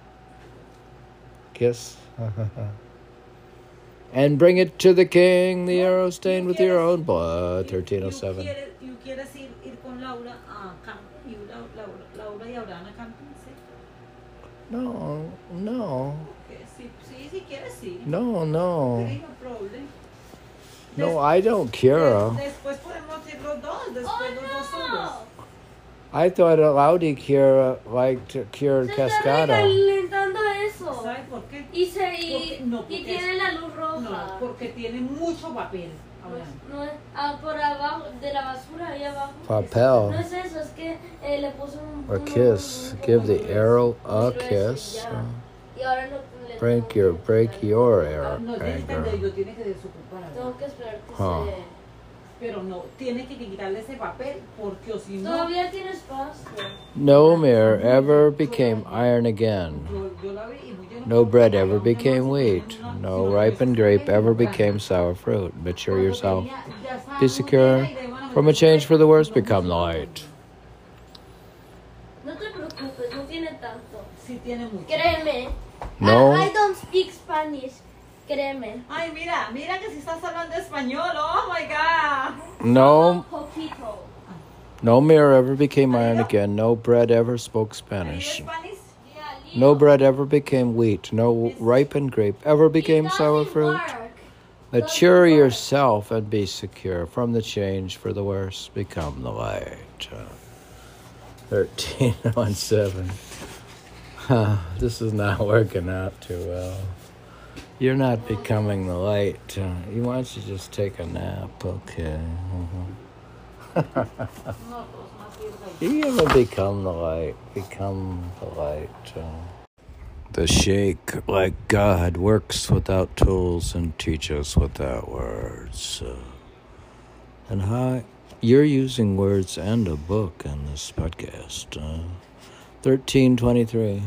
[1.52, 1.98] Kiss?
[4.14, 7.70] and bring it to the king, the arrow stained with your own blood.
[7.70, 8.46] 1307.
[8.80, 10.72] You oh quieres, ir, ir con Laura a
[11.28, 13.52] Laura, Laura, Laura y Abraham a camping, ¿sí?
[14.70, 16.16] No, no,
[18.06, 18.96] no, no.
[18.96, 19.88] There ain't no problem.
[20.96, 22.30] No, I don't care.
[23.54, 25.10] Des- después podemos ir los dos, después los dos solos.
[26.14, 29.46] Oh, I thought Alaudi Kira liked to cure Se está Cascada.
[29.46, 31.02] recalentando eso.
[31.02, 31.66] ¿Sabes por qué?
[31.72, 34.00] Y, se, y, Porque- no, y tiene es- la luz roja.
[34.00, 35.90] No, porque tiene mucho papel.
[36.22, 39.32] Pues, no es- ah, por abajo, de la basura ahí abajo.
[39.48, 40.20] No Papel.
[40.20, 42.08] es eso, es que eh, le puso un.
[42.10, 42.92] Or kiss.
[42.94, 44.94] un- Give the arrow a un grueso y kiss.
[45.02, 45.80] ya.
[45.80, 49.32] Y ahora lo, Break your break your Ah, arrow, no, tiene que anger.
[49.32, 50.30] que desocupar.
[50.34, 51.44] Tengo que esperar que Huh.
[51.46, 51.54] se.
[52.42, 55.30] Pero no, tiene que quitarle ese papel porque o si no.
[55.30, 56.50] Todavía tiene espacio.
[56.96, 59.86] No mirror ever became iron again.
[59.88, 62.78] Yo, yo la vi y yo no No bread ever became wheat.
[63.00, 65.54] No ripened grape ever became sour fruit.
[65.62, 66.46] Mature yourself.
[66.46, 67.78] tenía- ya estaba Be secure.
[67.78, 70.24] llena y le iban a From a change for the worse, become the light.
[72.24, 74.04] No te preocupes, no tiene tanto.
[74.26, 74.86] Sí tiene mucho.
[74.88, 75.48] Créeme.
[76.00, 76.32] No.
[76.32, 77.74] I, I don't speak Spanish.
[78.32, 78.80] Créeme.
[78.88, 81.12] Ay, mira, mira que si estás hablando español.
[81.16, 82.64] Oh my god.
[82.64, 83.98] No, Poquito.
[84.82, 86.56] no mirror ever became iron again.
[86.56, 88.38] No bread ever spoke Spanish.
[88.38, 88.78] Spanish?
[89.54, 91.12] No bread ever became wheat.
[91.12, 93.78] No ripened grape ever became sour fruit.
[94.72, 97.04] Mature yourself and be secure.
[97.04, 100.08] From the change for the worse, become the light.
[100.10, 100.24] Uh,
[101.50, 103.10] 13 on 7.
[104.16, 106.78] Huh, this is not working out too well.
[107.82, 109.58] You're not becoming the light.
[109.58, 112.20] Uh, you want to just take a nap, okay?
[113.74, 113.88] No, pues
[114.70, 114.86] no
[115.34, 115.80] sirve.
[115.80, 117.34] You ever become the light?
[117.54, 119.12] Become the light.
[119.16, 119.22] Uh,
[120.32, 126.04] the Sheikh, like God, works without tools and teaches without words.
[126.06, 126.14] Uh,
[127.48, 128.04] and how
[128.40, 131.76] you're using words and a book in this podcast.
[131.76, 132.06] Uh,
[132.84, 134.02] 1323.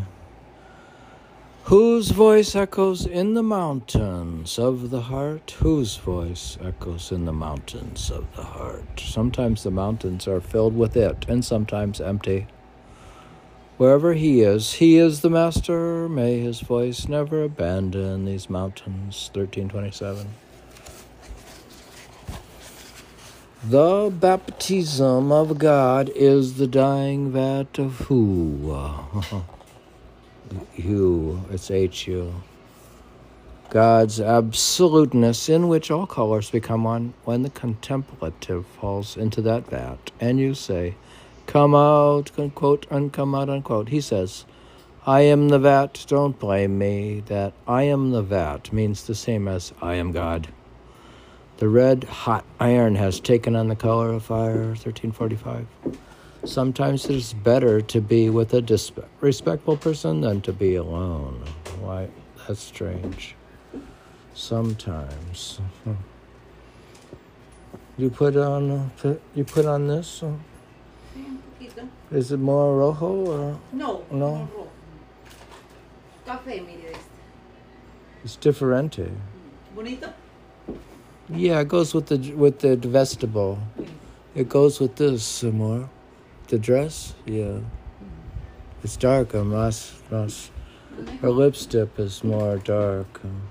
[1.70, 5.56] Whose voice echoes in the mountains of the heart?
[5.58, 9.00] Whose voice echoes in the mountains of the heart?
[9.00, 12.46] Sometimes the mountains are filled with it, and sometimes empty.
[13.78, 16.08] Wherever he is, he is the master.
[16.08, 19.32] May his voice never abandon these mountains.
[19.34, 20.28] 1327.
[23.64, 29.42] The baptism of God is the dyeing vat of who?
[30.84, 31.42] Hu.
[31.52, 32.34] It's H U.
[33.70, 40.12] God's absoluteness, in which all colors become one, when the contemplative falls into that vat,
[40.20, 40.96] and you say,
[41.48, 43.90] Come out, unquote, come out, unquote.
[43.90, 44.46] He says,
[45.06, 47.22] I am the vat, don't blame me.
[47.28, 50.48] That I am the vat means the same as I am God.
[51.58, 55.68] The red hot iron has taken on the color of fire, 1345.
[56.46, 61.44] Sometimes it is better to be with a dispe- respectful person than to be alone.
[61.82, 62.08] Why?
[62.48, 63.36] That's strange.
[64.34, 65.60] Sometimes.
[67.98, 68.72] You put on
[69.06, 70.22] uh, you put on this.
[70.22, 70.28] uh,
[71.16, 71.88] Sí, un poquito.
[72.12, 74.50] Is it more rojo or No, No.
[76.28, 77.08] Café, mire este.
[78.26, 79.10] it's differente?
[79.74, 80.10] Bonito.
[81.30, 82.76] Yeah, it goes with the with the.
[82.76, 83.88] Sí.
[84.36, 85.90] It goes with this more.
[86.48, 87.60] The dress, yeah.
[88.84, 90.50] It's darker, más um, más.
[91.20, 93.20] Her lipstick is more dark.
[93.24, 93.42] Um.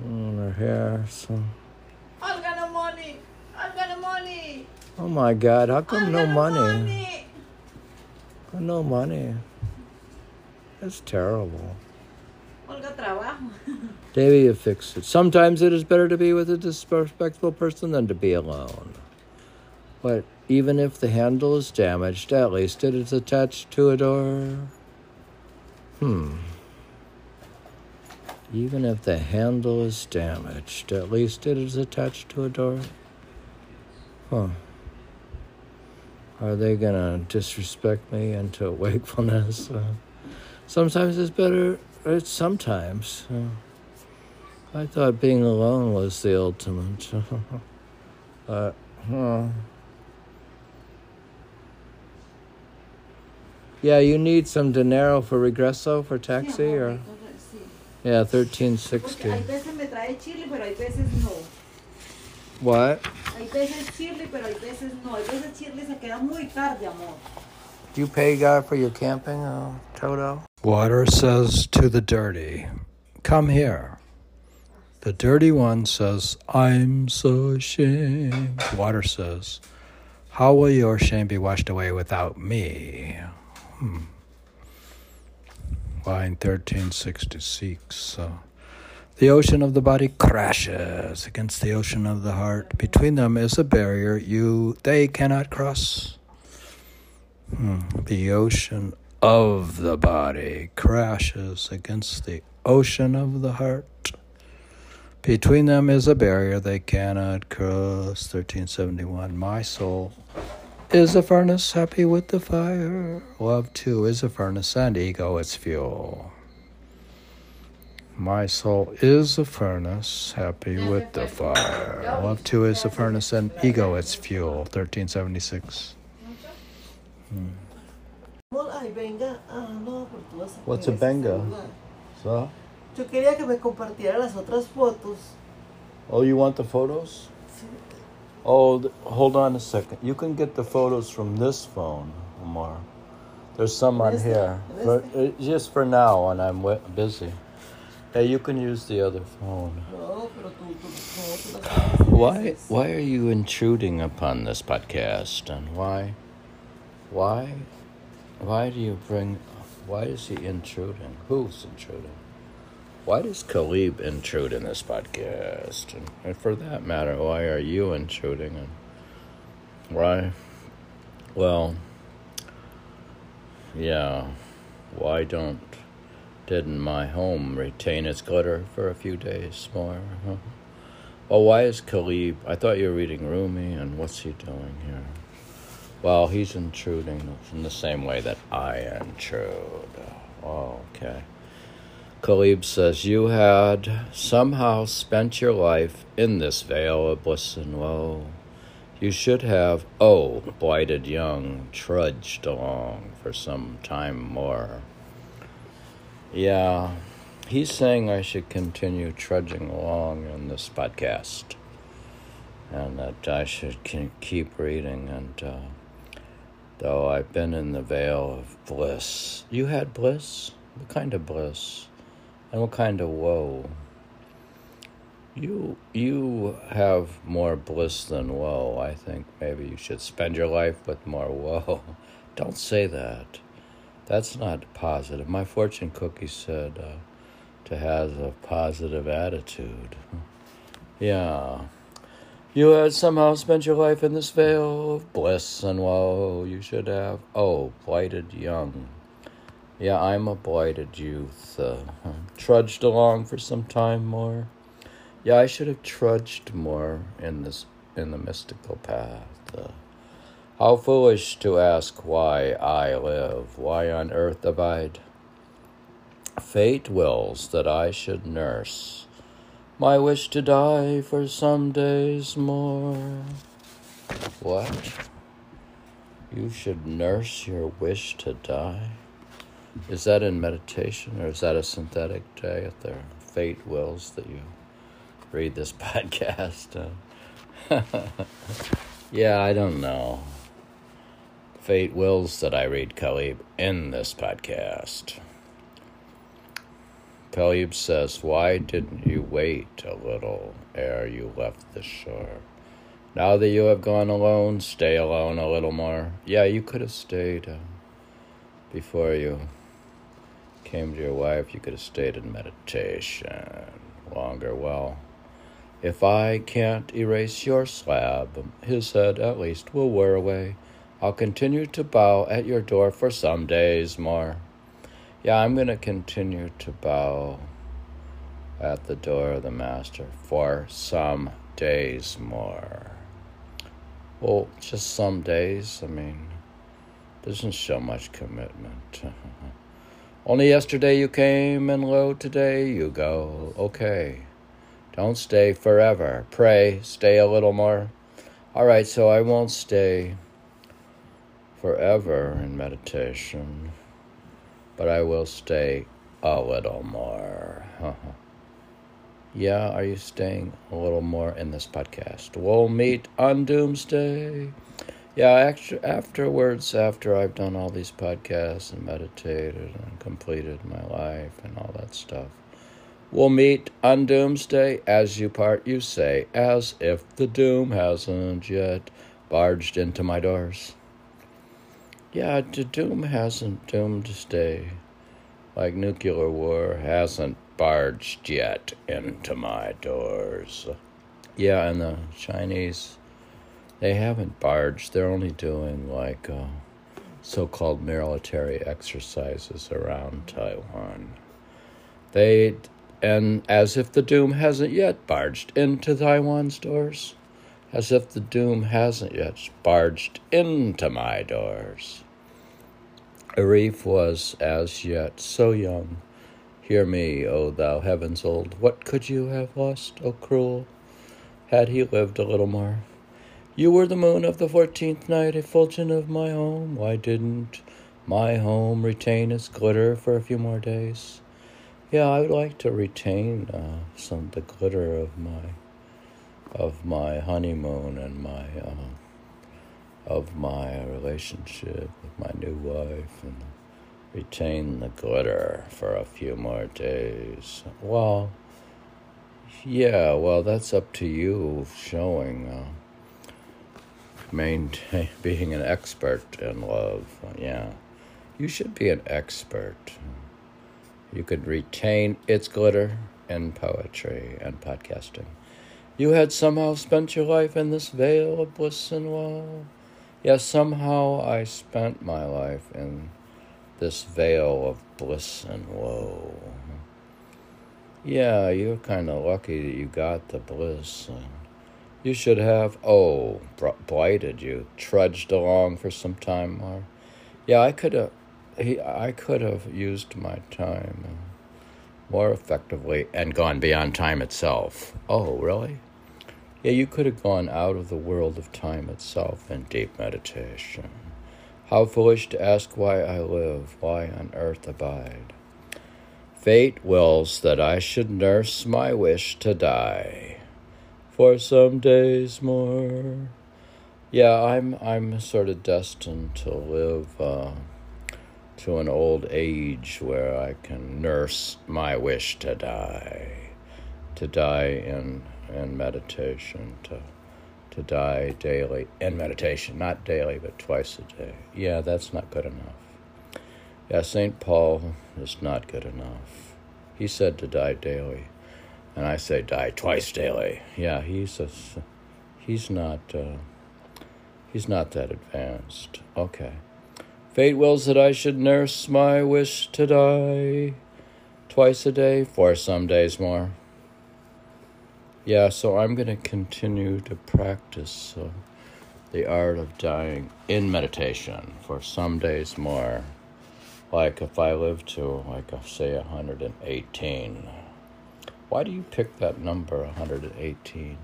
[0.00, 1.40] And her hair, so.
[2.20, 3.20] I've got no money.
[3.56, 4.66] I've got no money.
[4.98, 5.68] Oh my God!
[5.68, 6.58] How come I've no money?
[6.58, 7.26] money.
[8.52, 9.34] Oh, no money.
[10.80, 11.76] That's terrible.
[14.16, 15.04] Maybe you fix it.
[15.04, 18.94] Sometimes it is better to be with a disrespectful person than to be alone.
[20.02, 24.58] But even if the handle is damaged, at least it is attached to a door.
[26.00, 26.36] Hmm.
[28.52, 32.80] Even if the handle is damaged, at least it is attached to a door.
[34.30, 34.48] Huh.
[36.40, 39.70] Are they gonna disrespect me into wakefulness?
[39.70, 39.82] Uh,
[40.66, 41.78] sometimes it's better.
[42.04, 43.26] It's sometimes.
[43.30, 47.10] Uh, I thought being alone was the ultimate.
[48.46, 48.74] but,
[49.08, 49.48] huh.
[53.84, 56.98] Yeah, you need some dinero for regreso for taxi Sí, or
[57.36, 57.58] sí.
[58.02, 59.28] yeah, thirteen sixty.
[59.28, 61.30] hay veces me trae chile, pero hay veces no.
[62.62, 63.02] What?
[63.36, 65.14] Hay veces chile, pero hay veces no.
[65.16, 67.14] Hay veces chile se queda muy tarde, amor.
[67.92, 70.42] Do you pay God for your camping, uh, Toto?
[70.62, 72.66] Water says to the dirty,
[73.22, 73.98] Come here.
[75.02, 78.62] The dirty one says, I'm so ashamed.
[78.78, 79.60] Water says,
[80.30, 83.18] How will your shame be washed away without me?
[83.78, 83.98] Hmm.
[86.06, 88.18] Line 1366.
[88.18, 88.30] Uh,
[89.16, 92.78] the ocean of the body crashes against the ocean of the heart.
[92.78, 96.18] Between them is a barrier you they cannot cross.
[97.56, 97.80] Hmm.
[98.04, 104.12] The ocean of the body crashes against the ocean of the heart.
[105.22, 108.32] Between them is a barrier they cannot cross.
[108.32, 109.36] 1371.
[109.36, 110.12] My soul
[110.94, 113.20] is a furnace happy with the fire.
[113.40, 116.30] Love too is a furnace and ego its fuel.
[118.16, 122.20] My soul is a furnace happy with the fire.
[122.22, 124.58] Love too is a furnace and ego its fuel.
[124.58, 125.96] 1376.
[128.72, 129.40] Ay, venga.
[129.50, 131.40] Ah, no, porque tú vas a What's a benga?
[132.22, 132.48] So,
[132.96, 135.18] Yo quería que me compartiera las otras fotos.
[136.08, 137.30] oh, you want the photos?
[138.46, 139.98] Oh, hold on a second.
[140.02, 142.76] You can get the photos from this phone, Omar.
[143.56, 144.60] There's some on here.
[144.82, 147.32] For, uh, just for now when I'm wi- busy.
[148.12, 149.82] Hey, you can use the other phone.
[149.92, 154.62] No, pero tú, tú, no, tú las tienes Why why are you intruding upon this
[154.62, 156.14] podcast and why
[157.10, 157.54] why
[158.40, 159.38] why do you bring
[159.86, 161.16] why is he intruding?
[161.28, 162.13] Who's intruding?
[163.04, 165.92] Why does Ghalib intrude in this podcast?
[165.92, 168.68] And, and for that matter, why are you intruding and
[169.90, 170.32] why
[171.34, 171.74] well
[173.74, 174.28] yeah,
[174.96, 175.60] why don't
[176.46, 180.00] didn't my home retain its glitter for a few days more?
[180.26, 180.36] Huh?
[181.28, 182.36] Oh, why is Ghalib?
[182.46, 185.04] I thought you were reading Rumi, and what's he doing here?
[186.02, 189.88] Well, he's intruding in the same way that I intrude.
[190.42, 191.22] Oh, okay.
[192.24, 198.28] Ghalib says, You had somehow spent your life in this vale of bliss and woe.
[198.98, 204.80] You should have, oh, blighted young, trudged along for some time more.
[206.32, 206.92] Yeah,
[207.46, 211.56] he's saying I should continue trudging along in this podcast
[212.72, 215.10] and that I should keep reading.
[215.10, 216.20] And uh,
[216.78, 220.52] though I've been in the vale of bliss, you had bliss?
[220.76, 221.88] What kind of bliss?
[222.54, 223.68] And what kind of woe?
[225.34, 228.78] You you have more bliss than woe.
[228.78, 231.80] I think maybe you should spend your life with more woe.
[232.36, 233.40] Don't say that.
[234.06, 235.28] That's not positive.
[235.28, 236.98] My fortune cookie said uh,
[237.64, 239.96] to have a positive attitude.
[241.00, 241.62] Yeah.
[242.54, 246.44] You had somehow spent your life in this vale of bliss and woe.
[246.44, 247.18] You should have.
[247.34, 248.86] Oh, blighted young.
[249.78, 251.58] Yeah, I'm a blighted youth.
[251.58, 251.78] Uh,
[252.36, 254.48] trudged along for some time more.
[255.24, 257.66] Yeah, I should have trudged more in this
[257.96, 259.54] in the mystical path.
[259.56, 259.68] Uh,
[260.58, 265.00] how foolish to ask why I live, why on earth abide.
[266.40, 269.06] Fate wills that I should nurse
[269.76, 273.24] my wish to die for some days more.
[274.40, 275.08] What?
[276.34, 278.90] You should nurse your wish to die?
[279.88, 283.02] Is that in meditation or is that a synthetic diet there?
[283.18, 284.40] Fate wills that you
[285.32, 286.90] read this podcast.
[287.70, 287.82] Uh,
[289.12, 290.22] yeah, I don't know.
[291.60, 295.18] Fate wills that I read Ghalib in this podcast.
[297.32, 302.38] Ghalib says, Why didn't you wait a little ere you left the shore?
[303.14, 306.12] Now that you have gone alone, stay alone a little more.
[306.24, 307.56] Yeah, you could have stayed uh,
[308.72, 309.48] before you
[310.74, 311.54] came to your wife.
[311.54, 313.70] You could have stayed in meditation
[314.12, 314.56] longer.
[314.56, 314.98] Well,
[315.82, 320.56] if I can't erase your slab, his head at least will wear away.
[321.00, 324.34] I'll continue to bow at your door for some days more.
[325.22, 327.38] Yeah, I'm going to continue to bow
[328.60, 332.90] at the door of the Master for some days more.
[334.20, 335.82] Well, just some days.
[335.84, 336.30] I mean,
[337.22, 339.02] doesn't show much commitment.
[340.26, 343.52] Only yesterday you came, and lo, today you go.
[343.58, 344.22] Okay.
[344.96, 346.24] Don't stay forever.
[346.30, 347.90] Pray, stay a little more.
[348.54, 350.16] All right, so I won't stay
[351.60, 353.72] forever in meditation,
[354.78, 355.84] but I will stay
[356.22, 357.66] a little more.
[359.34, 362.34] yeah, are you staying a little more in this podcast?
[362.34, 364.52] We'll meet on Doomsday.
[365.16, 371.32] Yeah, actually, afterwards, after I've done all these podcasts and meditated and completed my life
[371.44, 372.26] and all that stuff,
[373.12, 374.80] we'll meet on Doomsday.
[374.88, 378.90] As you part, you say, as if the doom hasn't yet
[379.28, 380.74] barged into my doors.
[382.12, 384.70] Yeah, the doom hasn't doomed stay.
[385.54, 390.66] Like nuclear war hasn't barged yet into my doors.
[391.36, 392.98] Yeah, and the Chinese,
[393.84, 394.94] they haven't barged.
[394.94, 396.46] They're only doing like uh,
[397.20, 401.12] so called military exercises around Taiwan.
[402.12, 402.54] They,
[403.02, 407.14] and as if the doom hasn't yet barged into Taiwan's doors,
[407.74, 412.04] as if the doom hasn't yet barged into my doors.
[413.36, 415.98] Arif was as yet so young.
[416.62, 420.66] Hear me, O thou heavens old, what could you have lost, O cruel,
[421.48, 422.78] had he lived a little more?
[423.56, 426.74] You were the moon of the fourteenth night, effulgent of my home.
[426.74, 427.62] Why didn't
[428.04, 431.20] my home retain its glitter for a few more days?
[431.92, 435.54] Yeah, I would like to retain uh, some the glitter of my
[436.50, 438.90] of my honeymoon and my uh,
[440.04, 443.36] of my relationship with my new wife and
[444.12, 447.62] retain the glitter for a few more days.
[447.80, 448.32] Well,
[449.64, 452.48] yeah, well, that's up to you showing.
[452.48, 452.83] Uh,
[454.32, 457.06] maintain being an expert in love.
[457.38, 457.72] Yeah,
[458.38, 459.92] you should be an expert.
[461.12, 462.98] You could retain its glitter
[463.28, 465.26] in poetry and podcasting.
[465.96, 469.66] You had somehow spent your life in this vale of bliss and woe.
[470.24, 473.10] Yes, somehow I spent my life in
[473.78, 476.34] this vale of bliss and woe.
[478.04, 481.08] Yeah, you're kind of lucky that you got the bliss.
[482.04, 483.40] You should have, oh,
[483.86, 486.84] blighted you, trudged along for some time more.
[487.46, 488.10] Yeah, I could have,
[488.58, 491.18] he, I could have used my time
[492.10, 494.92] more effectively and gone beyond time itself.
[495.08, 495.78] Oh, really?
[496.62, 500.90] Yeah, you could have gone out of the world of time itself in deep meditation.
[501.70, 505.32] How foolish to ask why I live, why on earth abide.
[506.36, 510.36] Fate wills that I should nurse my wish to die
[511.14, 513.28] for some days more.
[514.10, 517.52] Yeah, I'm I'm sort of destined to live uh,
[518.58, 523.50] to an old age where I can nurse my wish to die,
[524.16, 527.00] to die in in meditation, to
[527.70, 531.34] to die daily in meditation, not daily but twice a day.
[531.54, 532.80] Yeah, that's not good enough.
[533.88, 536.54] Yeah, Saint Paul is not good enough.
[536.96, 538.26] He said to die daily.
[538.96, 540.62] And I say die twice daily.
[540.76, 541.48] Yeah, he's a,
[542.38, 543.36] he's not uh,
[544.52, 546.00] he's not that advanced.
[546.16, 546.52] Okay.
[547.32, 550.74] Fate wills that I should nurse my wish to die
[551.48, 553.50] twice a day for some days more.
[555.24, 558.28] Yeah, so I'm going to continue to practice uh,
[559.10, 563.02] the art of dying in meditation for some days more.
[563.90, 567.48] Like if I live to, like, say, 118.
[568.54, 570.98] Why do you pick that number, 118?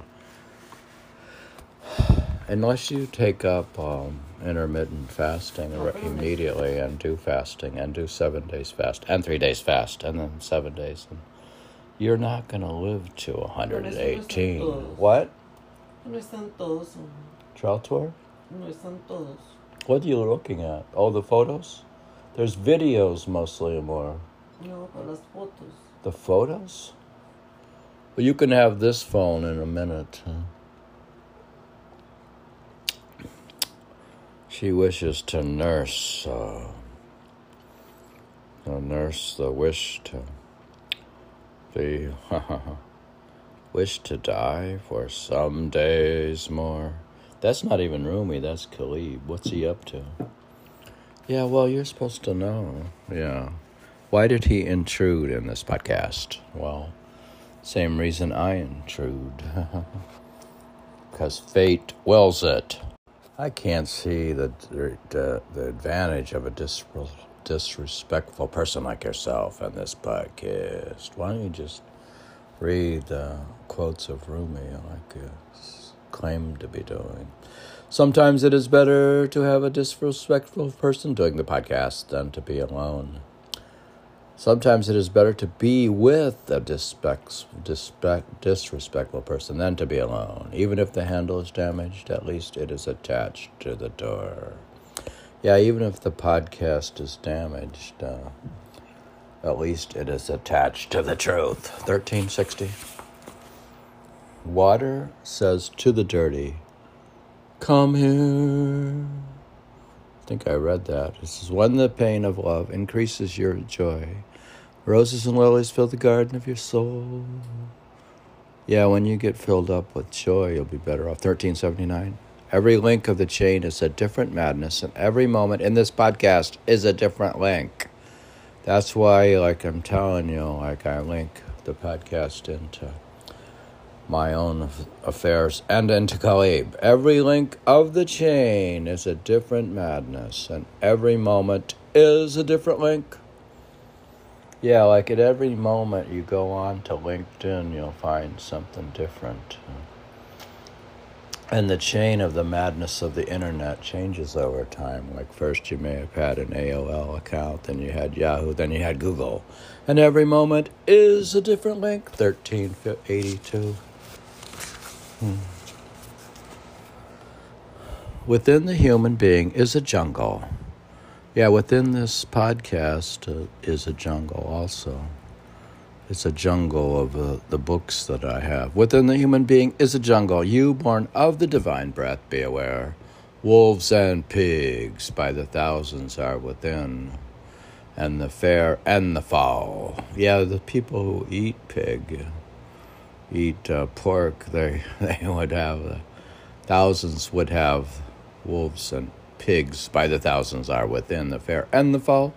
[2.46, 8.70] Unless you take up um, intermittent fasting immediately and do fasting and do seven days
[8.70, 11.18] fast and three days fast and then seven days, and
[11.98, 14.60] you're not going to live to 118.
[14.96, 15.28] What?
[16.06, 16.96] No están todos.
[17.56, 18.12] Trial tour?
[18.52, 19.40] No están todos.
[19.86, 20.84] What are you looking at?
[20.94, 21.82] Oh, the photos?
[22.36, 24.20] There's videos mostly more.
[24.64, 25.74] No, para las fotos.
[26.04, 26.92] The photos?
[28.16, 30.22] Well, you can have this phone in a minute.
[34.48, 36.72] She wishes to nurse, uh,
[38.66, 40.22] nurse the wish to
[41.72, 42.12] be,
[43.72, 46.94] wish to die for some days more.
[47.40, 49.20] That's not even Rumi, that's Ghalib.
[49.26, 50.04] What's he up to?
[51.26, 52.86] Yeah, well, you're supposed to know.
[53.10, 53.50] Yeah.
[54.10, 56.38] Why did he intrude in this podcast?
[56.54, 56.92] Well,
[57.62, 59.42] same reason I intrude.
[61.10, 62.80] Because fate wills it.
[63.36, 64.52] I can't see the,
[65.10, 66.84] the, the advantage of a dis-
[67.44, 71.10] disrespectful person like yourself in this podcast.
[71.16, 71.82] Why don't you just
[72.58, 75.30] read the quotes of Rumi like you
[76.10, 77.30] claim to be doing?
[77.90, 82.60] Sometimes it is better to have a disrespectful person doing the podcast than to be
[82.60, 83.20] alone.
[84.40, 87.44] Sometimes it is better to be with a disrespect,
[88.40, 90.48] disrespectful person than to be alone.
[90.54, 94.54] Even if the handle is damaged, at least it is attached to the door.
[95.42, 98.30] Yeah, even if the podcast is damaged, uh,
[99.44, 101.70] at least it is attached to the truth.
[101.86, 102.70] 1360.
[104.46, 106.56] Water says to the dirty,
[107.58, 109.04] Come here.
[110.22, 111.20] I think I read that.
[111.20, 114.24] This is when the pain of love increases your joy
[114.90, 117.24] Roses and lilies fill the garden of your soul.
[118.66, 121.24] Yeah, when you get filled up with joy, you'll be better off.
[121.24, 122.18] 1379.
[122.50, 126.56] Every link of the chain is a different madness, and every moment in this podcast
[126.66, 127.86] is a different link.
[128.64, 132.92] That's why, like I'm telling you, like I link the podcast into
[134.08, 134.70] my own
[135.04, 136.74] affairs and into Ghalib.
[136.80, 142.80] Every link of the chain is a different madness, and every moment is a different
[142.80, 143.19] link.
[144.62, 149.56] Yeah, like at every moment you go on to LinkedIn, you'll find something different.
[151.50, 155.16] And the chain of the madness of the internet changes over time.
[155.16, 158.82] Like first you may have had an AOL account, then you had Yahoo, then you
[158.82, 159.42] had Google.
[159.88, 162.10] And every moment is a different link.
[162.10, 163.76] 1382.
[165.20, 165.34] Hmm.
[168.26, 170.44] Within the human being is a jungle.
[171.32, 175.06] Yeah, within this podcast uh, is a jungle also.
[176.08, 178.74] It's a jungle of uh, the books that I have.
[178.74, 180.42] Within the human being is a jungle.
[180.42, 182.96] You, born of the divine breath, be aware.
[183.44, 187.12] Wolves and pigs by the thousands are within,
[187.96, 190.04] and the fair and the foul.
[190.16, 192.26] Yeah, the people who eat pig,
[193.30, 195.98] eat uh, pork, they, they would have, uh,
[196.64, 198.02] thousands would have
[198.44, 202.32] wolves and pigs by the thousands are within the fair and the foul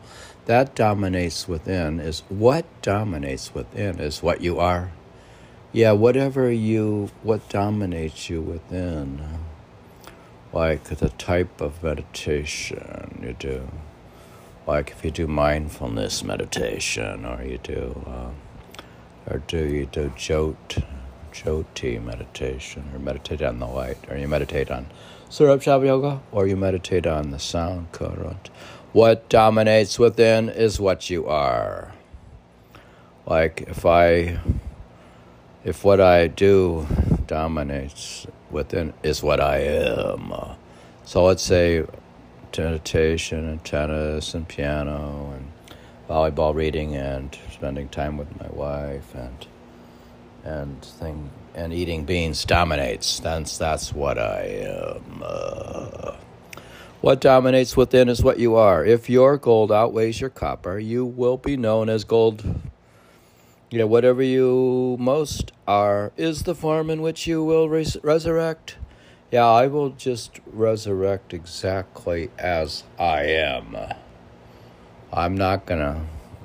[0.46, 4.92] that dominates within is what dominates within is what you are.
[5.72, 9.22] Yeah, whatever you, what dominates you within,
[10.52, 13.70] like the type of meditation you do,
[14.68, 20.78] like if you do mindfulness meditation, or you do, uh, or do you do jot,
[21.32, 24.88] joti meditation, or meditate on the light, or you meditate on
[25.34, 28.52] Surat Shabd Yoga, or you meditate on the sound current
[28.92, 31.92] what dominates within is what you are.
[33.26, 34.38] Like if I,
[35.64, 36.86] if what I do
[37.26, 40.32] dominates within is what I am.
[41.04, 41.84] So let's say
[42.56, 45.52] meditation and tennis and piano and
[46.08, 49.48] volleyball reading and spending time with my wife and
[50.44, 53.20] and thing and eating beans dominates.
[53.20, 55.22] That's that's what I am.
[55.24, 56.16] Uh,
[57.02, 58.86] what dominates within is what you are.
[58.86, 62.44] If your gold outweighs your copper, you will be known as gold.
[63.70, 68.78] You know, whatever you most are is the form in which you will res- resurrect.
[69.32, 73.76] Yeah, I will just resurrect exactly as I am.
[75.12, 76.02] I'm not going to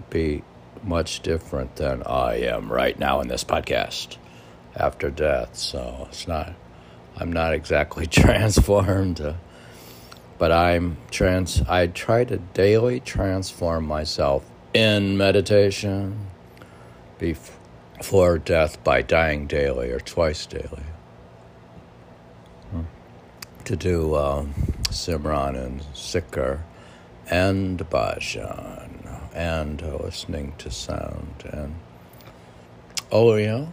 [0.09, 0.43] be
[0.83, 4.17] much different than I am right now in this podcast
[4.79, 5.57] after death.
[5.57, 6.53] So it's not,
[7.17, 9.21] I'm not exactly transformed.
[9.21, 9.35] Uh,
[10.39, 16.29] but I'm trans I try to daily transform myself in meditation
[17.19, 20.85] before death by dying daily or twice daily.
[22.71, 22.83] Hmm.
[23.65, 24.55] To do um,
[24.91, 26.61] Simran and Sikar
[27.29, 28.89] and Bhajan
[29.35, 31.75] and listening to sound and
[33.11, 33.67] oh yeah.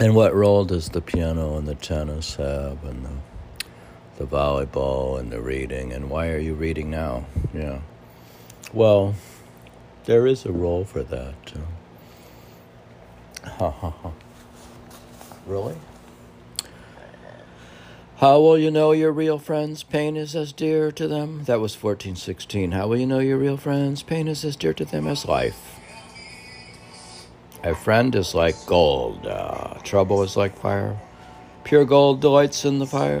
[0.00, 3.10] And what role does the piano and the tennis have and the
[4.20, 5.94] the volleyball and the reading.
[5.94, 7.24] And why are you reading now?
[7.54, 7.80] Yeah.
[8.74, 9.14] Well,
[10.04, 11.34] there is a role for that.
[13.42, 14.12] Ha ha ha.
[15.46, 15.76] Really?
[18.18, 19.82] How will you know your real friends?
[19.82, 21.44] Pain is as dear to them.
[21.44, 22.72] That was 1416.
[22.72, 24.02] How will you know your real friends?
[24.02, 25.79] Pain is as dear to them as life.
[27.62, 29.26] A friend is like gold.
[29.26, 30.98] Uh, trouble is like fire.
[31.62, 33.20] Pure gold delights in the fire.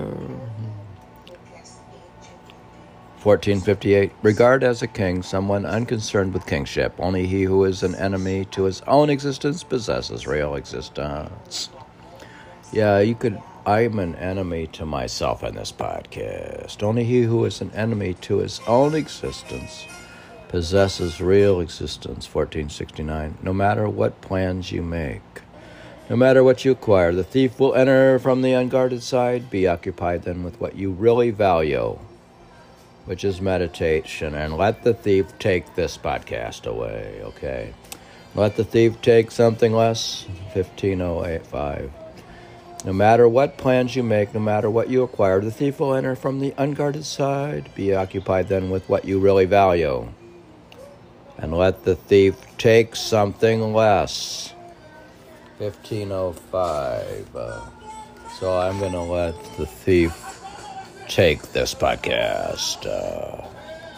[3.22, 4.12] 1458.
[4.22, 6.94] Regard as a king someone unconcerned with kingship.
[6.98, 11.68] Only he who is an enemy to his own existence possesses real existence.
[12.72, 13.38] Yeah, you could.
[13.66, 16.82] I'm an enemy to myself in this podcast.
[16.82, 19.84] Only he who is an enemy to his own existence
[20.50, 22.26] possesses real existence.
[22.26, 23.38] 1469.
[23.42, 25.22] No matter what plans you make,
[26.10, 29.48] no matter what you acquire, the thief will enter from the unguarded side.
[29.48, 31.98] Be occupied then with what you really value
[33.10, 37.74] which is meditation, and let the thief take this podcast away, okay?
[38.36, 41.90] Let the thief take something less, 15085.
[42.84, 46.14] No matter what plans you make, no matter what you acquire, the thief will enter
[46.14, 47.68] from the unguarded side.
[47.74, 50.08] Be occupied then with what you really value.
[51.40, 54.54] And let the thief take something less.
[55.58, 57.36] 1505.
[57.36, 57.60] Uh,
[58.38, 60.42] so I'm going to let the thief
[61.08, 62.86] take this podcast.
[62.86, 63.46] Uh,